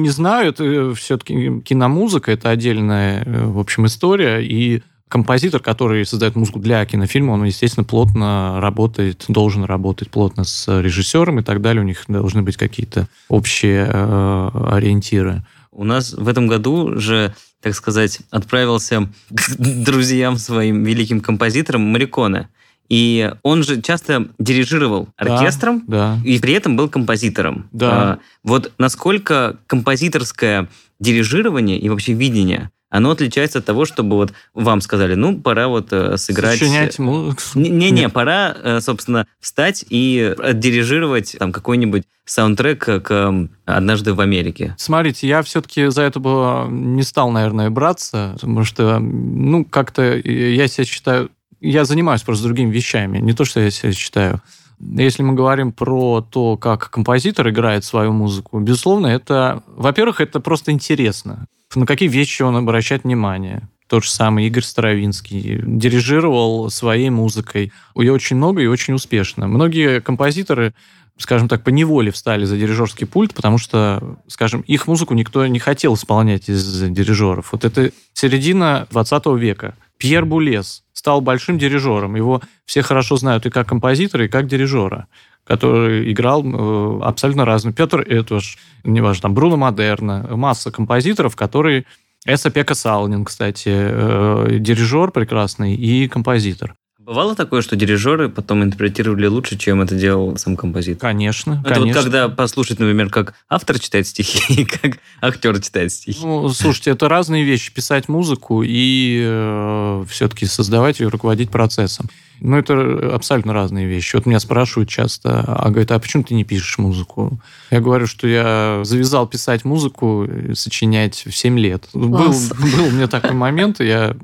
не 0.02 0.10
знаю, 0.10 0.50
это 0.50 0.94
все-таки 0.94 1.60
киномузыка, 1.62 2.32
это 2.32 2.50
отдельная, 2.50 3.24
э, 3.24 3.46
в 3.46 3.58
общем, 3.58 3.86
история, 3.86 4.40
и 4.40 4.82
композитор, 5.08 5.62
который 5.62 6.04
создает 6.04 6.36
музыку 6.36 6.58
для 6.58 6.84
кинофильма, 6.84 7.32
он, 7.32 7.44
естественно, 7.44 7.84
плотно 7.84 8.60
работает, 8.60 9.24
должен 9.28 9.64
работать 9.64 10.10
плотно 10.10 10.44
с 10.44 10.80
режиссером 10.80 11.40
и 11.40 11.42
так 11.42 11.62
далее. 11.62 11.82
У 11.82 11.86
них 11.86 12.04
должны 12.08 12.42
быть 12.42 12.58
какие-то 12.58 13.08
общие 13.28 13.88
э, 13.90 14.50
ориентиры. 14.70 15.44
У 15.78 15.84
нас 15.84 16.12
в 16.12 16.26
этом 16.26 16.48
году 16.48 16.98
же, 16.98 17.32
так 17.62 17.72
сказать, 17.72 18.18
отправился 18.30 19.08
к 19.32 19.56
друзьям 19.58 20.36
своим 20.36 20.82
великим 20.82 21.20
композиторам 21.20 21.82
Мариконе. 21.82 22.48
И 22.88 23.32
он 23.44 23.62
же 23.62 23.80
часто 23.80 24.26
дирижировал 24.40 25.08
оркестром 25.16 25.84
да, 25.86 26.16
да. 26.16 26.28
и 26.28 26.40
при 26.40 26.54
этом 26.54 26.74
был 26.74 26.88
композитором. 26.88 27.68
Да. 27.70 27.90
А, 27.90 28.18
вот 28.42 28.72
насколько 28.78 29.58
композиторское 29.68 30.68
дирижирование 30.98 31.78
и 31.78 31.88
вообще 31.88 32.12
видение 32.12 32.72
оно 32.90 33.10
отличается 33.10 33.58
от 33.58 33.64
того, 33.64 33.84
чтобы 33.84 34.16
вот 34.16 34.32
вам 34.54 34.80
сказали, 34.80 35.14
ну, 35.14 35.38
пора 35.40 35.68
вот 35.68 35.92
э, 35.92 36.16
сыграть... 36.16 36.58
Сочинять 36.58 36.98
музыку? 36.98 37.42
Не-не, 37.54 38.08
пора, 38.08 38.56
э, 38.62 38.80
собственно, 38.80 39.26
встать 39.40 39.84
и 39.90 40.34
дирижировать 40.54 41.36
там 41.38 41.52
какой-нибудь 41.52 42.04
саундтрек 42.24 42.84
к 42.84 43.48
«Однажды 43.64 44.14
в 44.14 44.20
Америке». 44.20 44.74
Смотрите, 44.78 45.26
я 45.26 45.42
все-таки 45.42 45.86
за 45.88 46.02
это 46.02 46.20
бы 46.20 46.66
не 46.70 47.02
стал, 47.02 47.30
наверное, 47.30 47.70
браться, 47.70 48.32
потому 48.34 48.64
что, 48.64 48.98
ну, 48.98 49.64
как-то 49.64 50.16
я 50.16 50.68
себя 50.68 50.84
считаю... 50.84 51.30
Я 51.60 51.84
занимаюсь 51.84 52.22
просто 52.22 52.44
другими 52.44 52.70
вещами, 52.70 53.18
не 53.18 53.32
то, 53.32 53.44
что 53.44 53.60
я 53.60 53.70
себя 53.70 53.92
считаю. 53.92 54.42
Если 54.80 55.22
мы 55.22 55.34
говорим 55.34 55.72
про 55.72 56.20
то, 56.20 56.56
как 56.56 56.90
композитор 56.90 57.48
играет 57.48 57.84
свою 57.84 58.12
музыку, 58.12 58.60
безусловно, 58.60 59.08
это, 59.08 59.62
во-первых, 59.66 60.20
это 60.20 60.40
просто 60.40 60.72
интересно 60.72 61.46
на 61.74 61.86
какие 61.86 62.08
вещи 62.08 62.42
он 62.42 62.56
обращает 62.56 63.04
внимание. 63.04 63.68
Тот 63.88 64.04
же 64.04 64.10
самый 64.10 64.46
Игорь 64.46 64.62
Старовинский 64.62 65.62
дирижировал 65.64 66.70
своей 66.70 67.08
музыкой. 67.08 67.72
Ее 67.96 68.12
очень 68.12 68.36
много 68.36 68.60
и 68.60 68.66
очень 68.66 68.94
успешно. 68.94 69.46
Многие 69.46 70.00
композиторы 70.00 70.74
скажем 71.18 71.48
так, 71.48 71.62
по 71.64 71.68
неволе 71.70 72.10
встали 72.10 72.44
за 72.44 72.56
дирижерский 72.56 73.06
пульт, 73.06 73.34
потому 73.34 73.58
что, 73.58 74.18
скажем, 74.28 74.62
их 74.62 74.86
музыку 74.86 75.14
никто 75.14 75.46
не 75.46 75.58
хотел 75.58 75.94
исполнять 75.94 76.48
из 76.48 76.80
дирижеров. 76.80 77.52
Вот 77.52 77.64
это 77.64 77.90
середина 78.14 78.86
20 78.90 79.26
века. 79.38 79.74
Пьер 79.98 80.24
Булес 80.24 80.84
стал 80.92 81.20
большим 81.20 81.58
дирижером. 81.58 82.14
Его 82.14 82.40
все 82.64 82.82
хорошо 82.82 83.16
знают 83.16 83.46
и 83.46 83.50
как 83.50 83.68
композитора, 83.68 84.24
и 84.24 84.28
как 84.28 84.46
дирижера 84.46 85.08
который 85.48 86.12
играл 86.12 86.44
э, 86.44 87.00
абсолютно 87.02 87.46
разные. 87.46 87.72
Петр 87.72 88.02
Этуш, 88.02 88.58
неважно, 88.84 89.22
там 89.22 89.34
Бруно 89.34 89.56
Модерна, 89.56 90.28
масса 90.36 90.70
композиторов, 90.70 91.36
которые... 91.36 91.86
Эса 92.26 92.50
Пека 92.50 92.74
Салнин, 92.74 93.24
кстати, 93.24 93.70
э, 93.72 94.58
дирижер 94.58 95.10
прекрасный 95.10 95.74
и 95.74 96.06
композитор. 96.08 96.74
Бывало 97.08 97.34
такое, 97.34 97.62
что 97.62 97.74
дирижеры 97.74 98.28
потом 98.28 98.62
интерпретировали 98.62 99.28
лучше, 99.28 99.56
чем 99.56 99.80
это 99.80 99.94
делал 99.94 100.36
сам 100.36 100.58
композитор? 100.58 101.08
Конечно. 101.08 101.62
Это 101.64 101.76
конечно. 101.76 101.86
вот 101.86 102.04
когда 102.04 102.28
послушать, 102.28 102.80
например, 102.80 103.08
как 103.08 103.32
автор 103.48 103.78
читает 103.78 104.06
стихи 104.06 104.60
и 104.60 104.66
как 104.66 104.98
актер 105.22 105.58
читает 105.58 105.90
стихи. 105.90 106.20
Ну, 106.22 106.50
слушайте, 106.50 106.90
это 106.90 107.08
разные 107.08 107.44
вещи. 107.44 107.72
Писать 107.72 108.10
музыку 108.10 108.62
и 108.62 109.22
э, 109.24 110.04
все-таки 110.06 110.44
создавать 110.44 111.00
ее, 111.00 111.08
руководить 111.08 111.50
процессом. 111.50 112.10
Ну, 112.40 112.56
это 112.56 113.14
абсолютно 113.14 113.52
разные 113.52 113.86
вещи. 113.86 114.16
Вот 114.16 114.26
меня 114.26 114.40
спрашивают 114.40 114.88
часто, 114.88 115.40
а 115.40 115.68
говорят, 115.70 115.90
а 115.92 115.98
почему 115.98 116.22
ты 116.22 116.34
не 116.34 116.44
пишешь 116.44 116.78
музыку? 116.78 117.40
Я 117.70 117.80
говорю, 117.80 118.06
что 118.06 118.26
я 118.28 118.80
завязал 118.84 119.26
писать 119.26 119.64
музыку, 119.64 120.26
сочинять 120.54 121.24
в 121.26 121.36
7 121.36 121.58
лет. 121.58 121.88
Был, 121.92 122.32
был 122.32 122.86
у 122.86 122.90
меня 122.90 123.08
такой 123.08 123.32
момент, 123.32 123.80
я 123.80 124.16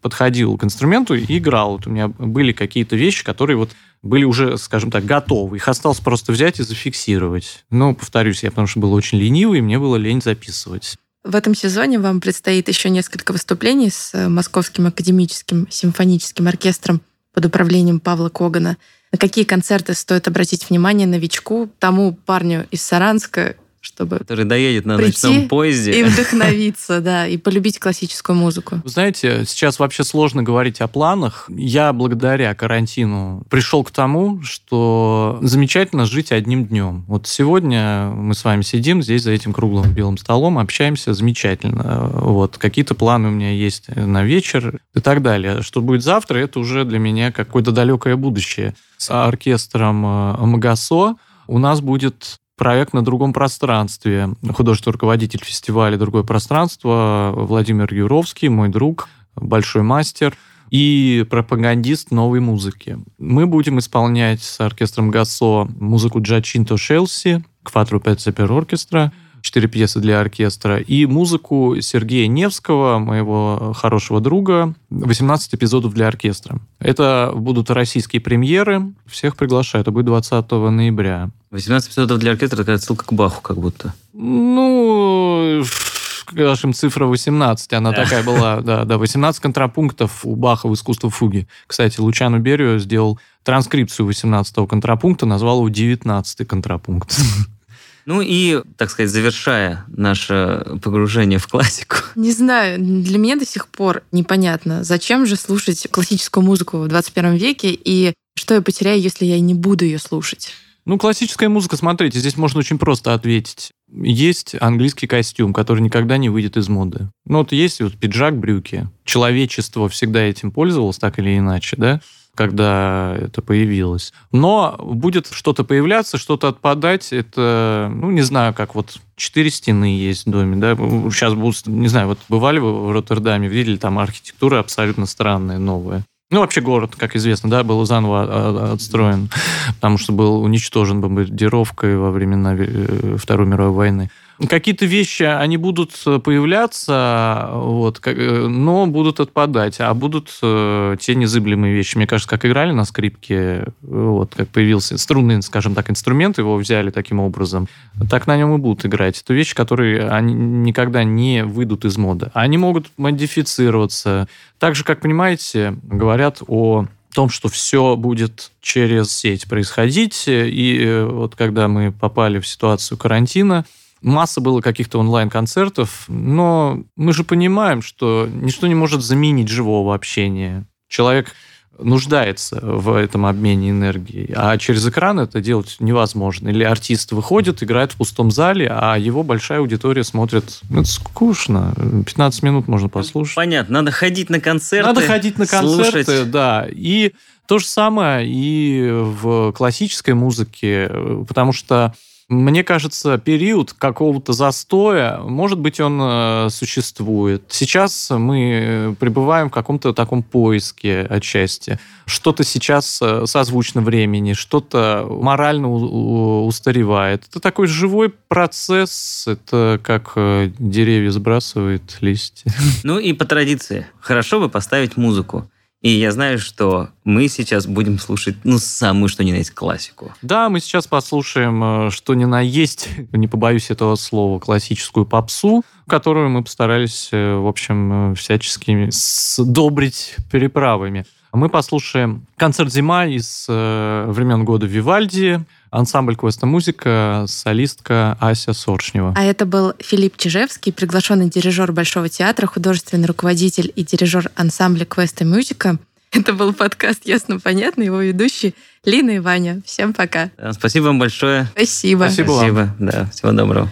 подходил 0.00 0.56
к 0.56 0.64
инструменту 0.64 1.14
и 1.14 1.38
играл. 1.38 1.72
Вот 1.72 1.86
у 1.86 1.90
меня 1.90 2.08
были 2.08 2.52
какие-то 2.52 2.96
вещи, 2.96 3.24
которые 3.24 3.56
вот 3.56 3.70
были 4.02 4.24
уже, 4.24 4.58
скажем 4.58 4.90
так, 4.90 5.04
готовы. 5.04 5.56
Их 5.56 5.66
осталось 5.66 6.00
просто 6.00 6.32
взять 6.32 6.60
и 6.60 6.62
зафиксировать. 6.62 7.64
Но, 7.70 7.94
повторюсь, 7.94 8.42
я 8.42 8.50
потому 8.50 8.66
что 8.66 8.80
был 8.80 8.92
очень 8.92 9.18
ленивый, 9.18 9.60
и 9.60 9.62
мне 9.62 9.78
было 9.78 9.96
лень 9.96 10.20
записывать. 10.22 10.96
В 11.24 11.34
этом 11.34 11.54
сезоне 11.54 11.98
вам 11.98 12.20
предстоит 12.20 12.68
еще 12.68 12.90
несколько 12.90 13.32
выступлений 13.32 13.88
с 13.88 14.28
Московским 14.28 14.86
академическим 14.86 15.66
симфоническим 15.70 16.46
оркестром 16.46 17.00
под 17.34 17.44
управлением 17.44 18.00
Павла 18.00 18.30
Когана. 18.30 18.78
На 19.12 19.18
какие 19.18 19.44
концерты 19.44 19.94
стоит 19.94 20.26
обратить 20.28 20.70
внимание 20.70 21.06
новичку, 21.06 21.68
тому 21.78 22.14
парню 22.14 22.66
из 22.70 22.82
Саранска, 22.82 23.56
чтобы 23.84 24.18
Который 24.18 24.44
доедет 24.44 24.86
на 24.86 24.96
Прийти 24.96 25.26
ночном 25.26 25.48
поезде. 25.48 25.92
и 26.00 26.02
вдохновиться, 26.02 27.00
да, 27.00 27.26
и 27.26 27.36
полюбить 27.36 27.78
классическую 27.78 28.36
музыку. 28.36 28.80
Вы 28.82 28.88
знаете, 28.88 29.44
сейчас 29.46 29.78
вообще 29.78 30.04
сложно 30.04 30.42
говорить 30.42 30.80
о 30.80 30.88
планах. 30.88 31.48
Я 31.48 31.92
благодаря 31.92 32.54
карантину 32.54 33.44
пришел 33.50 33.84
к 33.84 33.90
тому, 33.90 34.42
что 34.42 35.38
замечательно 35.42 36.06
жить 36.06 36.32
одним 36.32 36.66
днем. 36.66 37.04
Вот 37.06 37.26
сегодня 37.26 38.06
мы 38.06 38.34
с 38.34 38.44
вами 38.44 38.62
сидим 38.62 39.02
здесь 39.02 39.22
за 39.22 39.32
этим 39.32 39.52
круглым 39.52 39.92
белым 39.92 40.16
столом, 40.16 40.58
общаемся 40.58 41.12
замечательно. 41.12 42.10
Вот 42.14 42.56
какие-то 42.56 42.94
планы 42.94 43.28
у 43.28 43.32
меня 43.32 43.50
есть 43.50 43.88
на 43.94 44.24
вечер 44.24 44.80
и 44.94 45.00
так 45.00 45.22
далее. 45.22 45.62
Что 45.62 45.82
будет 45.82 46.02
завтра, 46.02 46.38
это 46.38 46.58
уже 46.58 46.84
для 46.84 46.98
меня 46.98 47.32
какое-то 47.32 47.70
далекое 47.70 48.16
будущее. 48.16 48.74
С 48.96 49.10
оркестром 49.10 50.04
э, 50.06 50.46
Магасо 50.46 51.16
у 51.46 51.58
нас 51.58 51.80
будет 51.80 52.38
проект 52.56 52.92
на 52.92 53.04
другом 53.04 53.32
пространстве. 53.32 54.30
Художественный 54.52 54.92
руководитель 54.92 55.40
фестиваля 55.42 55.96
«Другое 55.96 56.22
пространство» 56.22 57.32
Владимир 57.34 57.92
Юровский, 57.92 58.48
мой 58.48 58.68
друг, 58.68 59.08
большой 59.36 59.82
мастер 59.82 60.36
и 60.70 61.26
пропагандист 61.28 62.10
новой 62.10 62.40
музыки. 62.40 62.98
Мы 63.18 63.46
будем 63.46 63.78
исполнять 63.78 64.42
с 64.42 64.60
оркестром 64.60 65.10
Гассо 65.10 65.68
музыку 65.78 66.20
Джачинто 66.20 66.76
Шелси, 66.76 67.44
Кватру 67.62 68.00
Пецепер 68.00 68.50
Оркестра, 68.50 69.12
четыре 69.44 69.68
пьесы 69.68 70.00
для 70.00 70.20
оркестра, 70.20 70.78
и 70.78 71.04
музыку 71.04 71.76
Сергея 71.80 72.26
Невского, 72.28 72.98
моего 72.98 73.74
хорошего 73.76 74.20
друга, 74.20 74.74
18 74.88 75.54
эпизодов 75.54 75.92
для 75.92 76.08
оркестра. 76.08 76.60
Это 76.78 77.30
будут 77.36 77.70
российские 77.70 78.22
премьеры. 78.22 78.94
Всех 79.06 79.36
приглашаю. 79.36 79.82
Это 79.82 79.90
будет 79.90 80.06
20 80.06 80.50
ноября. 80.50 81.30
18 81.54 81.88
эпизодов 81.88 82.18
для 82.18 82.32
оркестра, 82.32 82.56
такая 82.56 82.78
ссылка 82.78 83.06
к 83.06 83.12
Баху 83.12 83.40
как 83.40 83.58
будто. 83.58 83.94
Ну, 84.12 85.62
скажем, 85.64 86.74
цифра 86.74 87.06
18, 87.06 87.72
она 87.74 87.92
такая 87.92 88.24
была, 88.24 88.60
да, 88.60 88.84
да, 88.84 88.98
18 88.98 89.40
контрапунктов 89.40 90.26
у 90.26 90.34
Баха 90.34 90.68
в 90.68 90.74
искусство 90.74 91.10
фуги. 91.10 91.46
Кстати, 91.68 92.00
Лучану 92.00 92.40
Берию 92.40 92.80
сделал 92.80 93.20
транскрипцию 93.44 94.08
18-го 94.08 94.66
контрапункта, 94.66 95.26
назвал 95.26 95.58
его 95.58 95.70
19-й 95.70 96.44
контрапункт. 96.44 97.16
Ну 98.06 98.20
и, 98.20 98.60
так 98.76 98.90
сказать, 98.90 99.10
завершая 99.10 99.86
наше 99.88 100.78
погружение 100.82 101.38
в 101.38 101.48
классику. 101.48 101.96
Не 102.16 102.32
знаю, 102.32 102.78
для 102.78 103.16
меня 103.16 103.36
до 103.36 103.46
сих 103.46 103.66
пор 103.66 104.02
непонятно, 104.12 104.84
зачем 104.84 105.24
же 105.24 105.36
слушать 105.36 105.88
классическую 105.90 106.44
музыку 106.44 106.80
в 106.80 106.88
21 106.88 107.36
веке, 107.36 107.70
и 107.72 108.12
что 108.36 108.52
я 108.52 108.60
потеряю, 108.60 109.00
если 109.00 109.24
я 109.24 109.40
не 109.40 109.54
буду 109.54 109.86
ее 109.86 109.98
слушать. 109.98 110.52
Ну, 110.86 110.98
классическая 110.98 111.48
музыка, 111.48 111.76
смотрите, 111.76 112.18
здесь 112.18 112.36
можно 112.36 112.60
очень 112.60 112.78
просто 112.78 113.14
ответить. 113.14 113.72
Есть 113.90 114.54
английский 114.60 115.06
костюм, 115.06 115.54
который 115.54 115.80
никогда 115.80 116.18
не 116.18 116.28
выйдет 116.28 116.58
из 116.58 116.68
моды. 116.68 117.08
Ну, 117.24 117.38
вот 117.38 117.52
есть 117.52 117.80
вот 117.80 117.94
пиджак, 117.94 118.38
брюки. 118.38 118.88
Человечество 119.04 119.88
всегда 119.88 120.20
этим 120.20 120.50
пользовалось, 120.50 120.98
так 120.98 121.18
или 121.18 121.38
иначе, 121.38 121.76
да? 121.76 122.00
когда 122.34 123.16
это 123.16 123.42
появилось. 123.42 124.12
Но 124.32 124.76
будет 124.78 125.28
что-то 125.30 125.64
появляться, 125.64 126.18
что-то 126.18 126.48
отпадать. 126.48 127.12
Это, 127.12 127.90
ну, 127.94 128.10
не 128.10 128.22
знаю, 128.22 128.52
как 128.54 128.74
вот 128.74 128.98
четыре 129.16 129.50
стены 129.50 129.84
есть 129.84 130.26
в 130.26 130.30
доме, 130.30 130.56
да. 130.56 130.74
Сейчас 130.74 131.34
будут, 131.34 131.66
не 131.66 131.88
знаю, 131.88 132.08
вот 132.08 132.18
бывали 132.28 132.58
вы 132.58 132.86
в 132.86 132.90
Роттердаме, 132.90 133.48
видели 133.48 133.76
там 133.76 133.98
архитектура 133.98 134.58
абсолютно 134.58 135.06
странная, 135.06 135.58
новая. 135.58 136.04
Ну, 136.34 136.40
вообще 136.40 136.60
город, 136.60 136.96
как 136.96 137.14
известно, 137.14 137.48
да, 137.48 137.62
был 137.62 137.84
заново 137.84 138.26
а, 138.28 138.72
отстроен, 138.72 139.30
потому 139.76 139.98
что 139.98 140.12
был 140.12 140.42
уничтожен 140.42 141.00
бомбардировкой 141.00 141.96
во 141.96 142.10
времена 142.10 142.56
э, 142.58 143.16
Второй 143.16 143.46
мировой 143.46 143.72
войны. 143.72 144.10
Какие-то 144.48 144.86
вещи, 144.86 145.22
они 145.22 145.56
будут 145.56 145.92
появляться, 146.24 147.50
вот, 147.52 148.00
э, 148.04 148.46
но 148.48 148.86
будут 148.86 149.20
отпадать, 149.20 149.76
а 149.78 149.94
будут 149.94 150.36
э, 150.42 150.96
те 151.00 151.14
незыблемые 151.14 151.74
вещи. 151.74 151.96
Мне 151.96 152.06
кажется, 152.06 152.28
как 152.28 152.44
играли 152.44 152.72
на 152.72 152.84
скрипке, 152.84 153.66
вот, 153.82 154.34
как 154.34 154.48
появился 154.48 154.98
струнный, 154.98 155.40
скажем 155.42 155.74
так, 155.74 155.88
инструмент, 155.90 156.38
его 156.38 156.56
взяли 156.56 156.90
таким 156.90 157.20
образом, 157.20 157.68
так 158.10 158.26
на 158.26 158.36
нем 158.36 158.54
и 158.54 158.58
будут 158.58 158.84
играть. 158.84 159.20
Это 159.20 159.34
вещи, 159.34 159.54
которые 159.54 160.08
они 160.08 160.34
никогда 160.34 161.04
не 161.04 161.44
выйдут 161.44 161.84
из 161.84 161.96
моды. 161.96 162.30
Они 162.34 162.58
могут 162.58 162.86
модифицироваться. 162.96 164.28
Так 164.58 164.74
же, 164.74 164.84
как, 164.84 165.00
понимаете, 165.00 165.76
говорят 165.84 166.42
о 166.48 166.86
том, 167.14 167.30
что 167.30 167.48
все 167.48 167.96
будет 167.96 168.50
через 168.60 169.12
сеть 169.12 169.48
происходить. 169.48 170.24
И 170.26 170.78
э, 170.82 171.04
вот 171.04 171.36
когда 171.36 171.68
мы 171.68 171.92
попали 171.92 172.40
в 172.40 172.46
ситуацию 172.46 172.98
карантина, 172.98 173.64
масса 174.04 174.40
было 174.40 174.60
каких-то 174.60 174.98
онлайн-концертов, 175.00 176.04
но 176.08 176.84
мы 176.96 177.12
же 177.12 177.24
понимаем, 177.24 177.82
что 177.82 178.28
ничто 178.30 178.66
не 178.66 178.74
может 178.74 179.02
заменить 179.02 179.48
живого 179.48 179.94
общения. 179.94 180.66
Человек 180.88 181.32
нуждается 181.78 182.60
в 182.62 182.94
этом 182.94 183.26
обмене 183.26 183.70
энергией, 183.70 184.32
а 184.36 184.56
через 184.58 184.86
экран 184.86 185.18
это 185.18 185.40
делать 185.40 185.76
невозможно. 185.80 186.48
Или 186.48 186.62
артист 186.62 187.12
выходит, 187.12 187.62
играет 187.62 187.92
в 187.92 187.96
пустом 187.96 188.30
зале, 188.30 188.68
а 188.70 188.96
его 188.96 189.22
большая 189.22 189.58
аудитория 189.58 190.04
смотрит. 190.04 190.60
Ну, 190.70 190.82
это 190.82 190.88
скучно. 190.88 191.74
15 192.06 192.42
минут 192.42 192.68
можно 192.68 192.88
послушать. 192.88 193.34
Понятно, 193.34 193.80
надо 193.80 193.90
ходить 193.90 194.30
на 194.30 194.38
концерты. 194.38 194.86
Надо 194.86 195.00
ходить 195.00 195.38
на 195.38 195.46
концерты, 195.46 196.04
слушать. 196.04 196.30
да. 196.30 196.68
И 196.70 197.12
то 197.46 197.58
же 197.58 197.66
самое 197.66 198.26
и 198.28 198.88
в 198.90 199.52
классической 199.52 200.14
музыке, 200.14 200.90
потому 201.26 201.52
что 201.52 201.92
мне 202.28 202.64
кажется, 202.64 203.18
период 203.18 203.74
какого-то 203.74 204.32
застоя, 204.32 205.18
может 205.18 205.58
быть, 205.58 205.78
он 205.78 206.00
э, 206.00 206.48
существует. 206.50 207.44
Сейчас 207.50 208.10
мы 208.10 208.96
пребываем 208.98 209.50
в 209.50 209.52
каком-то 209.52 209.92
таком 209.92 210.22
поиске 210.22 211.02
отчасти. 211.02 211.78
Что-то 212.06 212.42
сейчас 212.42 213.00
э, 213.02 213.26
созвучно 213.26 213.82
времени, 213.82 214.32
что-то 214.32 215.06
морально 215.08 215.70
устаревает. 215.70 217.24
Это 217.28 217.40
такой 217.40 217.66
живой 217.66 218.08
процесс. 218.08 219.24
Это 219.26 219.78
как 219.82 220.12
э, 220.16 220.50
деревья 220.58 221.10
сбрасывают 221.10 221.98
листья. 222.00 222.50
Ну 222.82 222.98
и 222.98 223.12
по 223.12 223.24
традиции, 223.24 223.86
хорошо 224.00 224.40
бы 224.40 224.48
поставить 224.48 224.96
музыку. 224.96 225.48
И 225.84 225.90
я 225.90 226.12
знаю, 226.12 226.38
что 226.38 226.88
мы 227.04 227.28
сейчас 227.28 227.66
будем 227.66 227.98
слушать, 227.98 228.36
ну, 228.42 228.56
самую 228.56 229.10
что 229.10 229.22
ни 229.22 229.32
на 229.32 229.36
есть 229.36 229.50
классику. 229.50 230.14
Да, 230.22 230.48
мы 230.48 230.60
сейчас 230.60 230.86
послушаем, 230.86 231.88
э, 231.88 231.90
что 231.90 232.14
ни 232.14 232.24
на 232.24 232.40
есть, 232.40 232.88
не 233.12 233.28
побоюсь 233.28 233.70
этого 233.70 233.94
слова, 233.96 234.38
классическую 234.38 235.04
попсу, 235.04 235.62
которую 235.86 236.30
мы 236.30 236.42
постарались, 236.42 237.10
э, 237.12 237.34
в 237.34 237.46
общем, 237.46 238.12
э, 238.12 238.14
всячески 238.14 238.88
сдобрить 238.88 240.16
переправами. 240.32 241.04
Мы 241.34 241.48
послушаем 241.48 242.26
концерт 242.36 242.72
«Зима» 242.72 243.06
из 243.06 243.46
э, 243.48 244.06
времен 244.08 244.44
года 244.44 244.66
Вивальди, 244.66 245.44
ансамбль 245.70 246.14
«Квеста 246.14 246.46
Музыка», 246.46 247.24
солистка 247.26 248.16
Ася 248.20 248.52
Соршнева. 248.52 249.14
А 249.16 249.24
это 249.24 249.44
был 249.44 249.72
Филипп 249.80 250.16
Чижевский, 250.16 250.72
приглашенный 250.72 251.28
дирижер 251.28 251.72
Большого 251.72 252.08
театра, 252.08 252.46
художественный 252.46 253.06
руководитель 253.06 253.72
и 253.74 253.82
дирижер 253.82 254.30
ансамбля 254.36 254.84
Квеста 254.84 255.24
Мюзика. 255.24 255.78
Это 256.12 256.32
был 256.32 256.52
подкаст 256.52 257.04
«Ясно-понятно», 257.04 257.82
его 257.82 258.00
ведущие 258.00 258.54
Лина 258.84 259.10
и 259.10 259.18
Ваня. 259.18 259.60
Всем 259.66 259.92
пока. 259.92 260.30
Спасибо 260.52 260.84
вам 260.84 261.00
большое. 261.00 261.48
Спасибо. 261.56 262.04
Спасибо 262.04 262.30
вам. 262.30 262.38
Спасибо. 262.38 262.74
Да, 262.78 263.06
всего 263.06 263.32
доброго. 263.32 263.68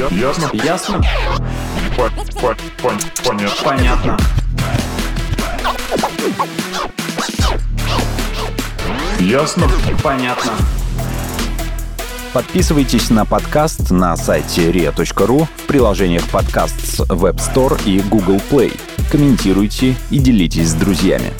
Я- 0.00 0.08
Ясно. 0.28 0.50
Ясно? 0.54 1.02
По- 1.94 2.10
по- 2.40 2.56
пон- 2.80 2.98
Понятно. 3.22 3.64
Понятно. 3.64 4.16
Ясно. 9.18 9.68
Понятно. 10.02 10.52
Подписывайтесь 12.32 13.10
на 13.10 13.26
подкаст 13.26 13.90
на 13.90 14.16
сайте 14.16 14.70
ria.ru 14.70 15.46
в 15.56 15.66
приложениях 15.66 16.26
подкаст 16.30 16.80
с 16.86 17.00
Web 17.00 17.36
Store 17.36 17.78
и 17.84 18.00
Google 18.00 18.40
Play. 18.50 18.78
Комментируйте 19.10 19.96
и 20.10 20.18
делитесь 20.18 20.68
с 20.68 20.74
друзьями. 20.74 21.32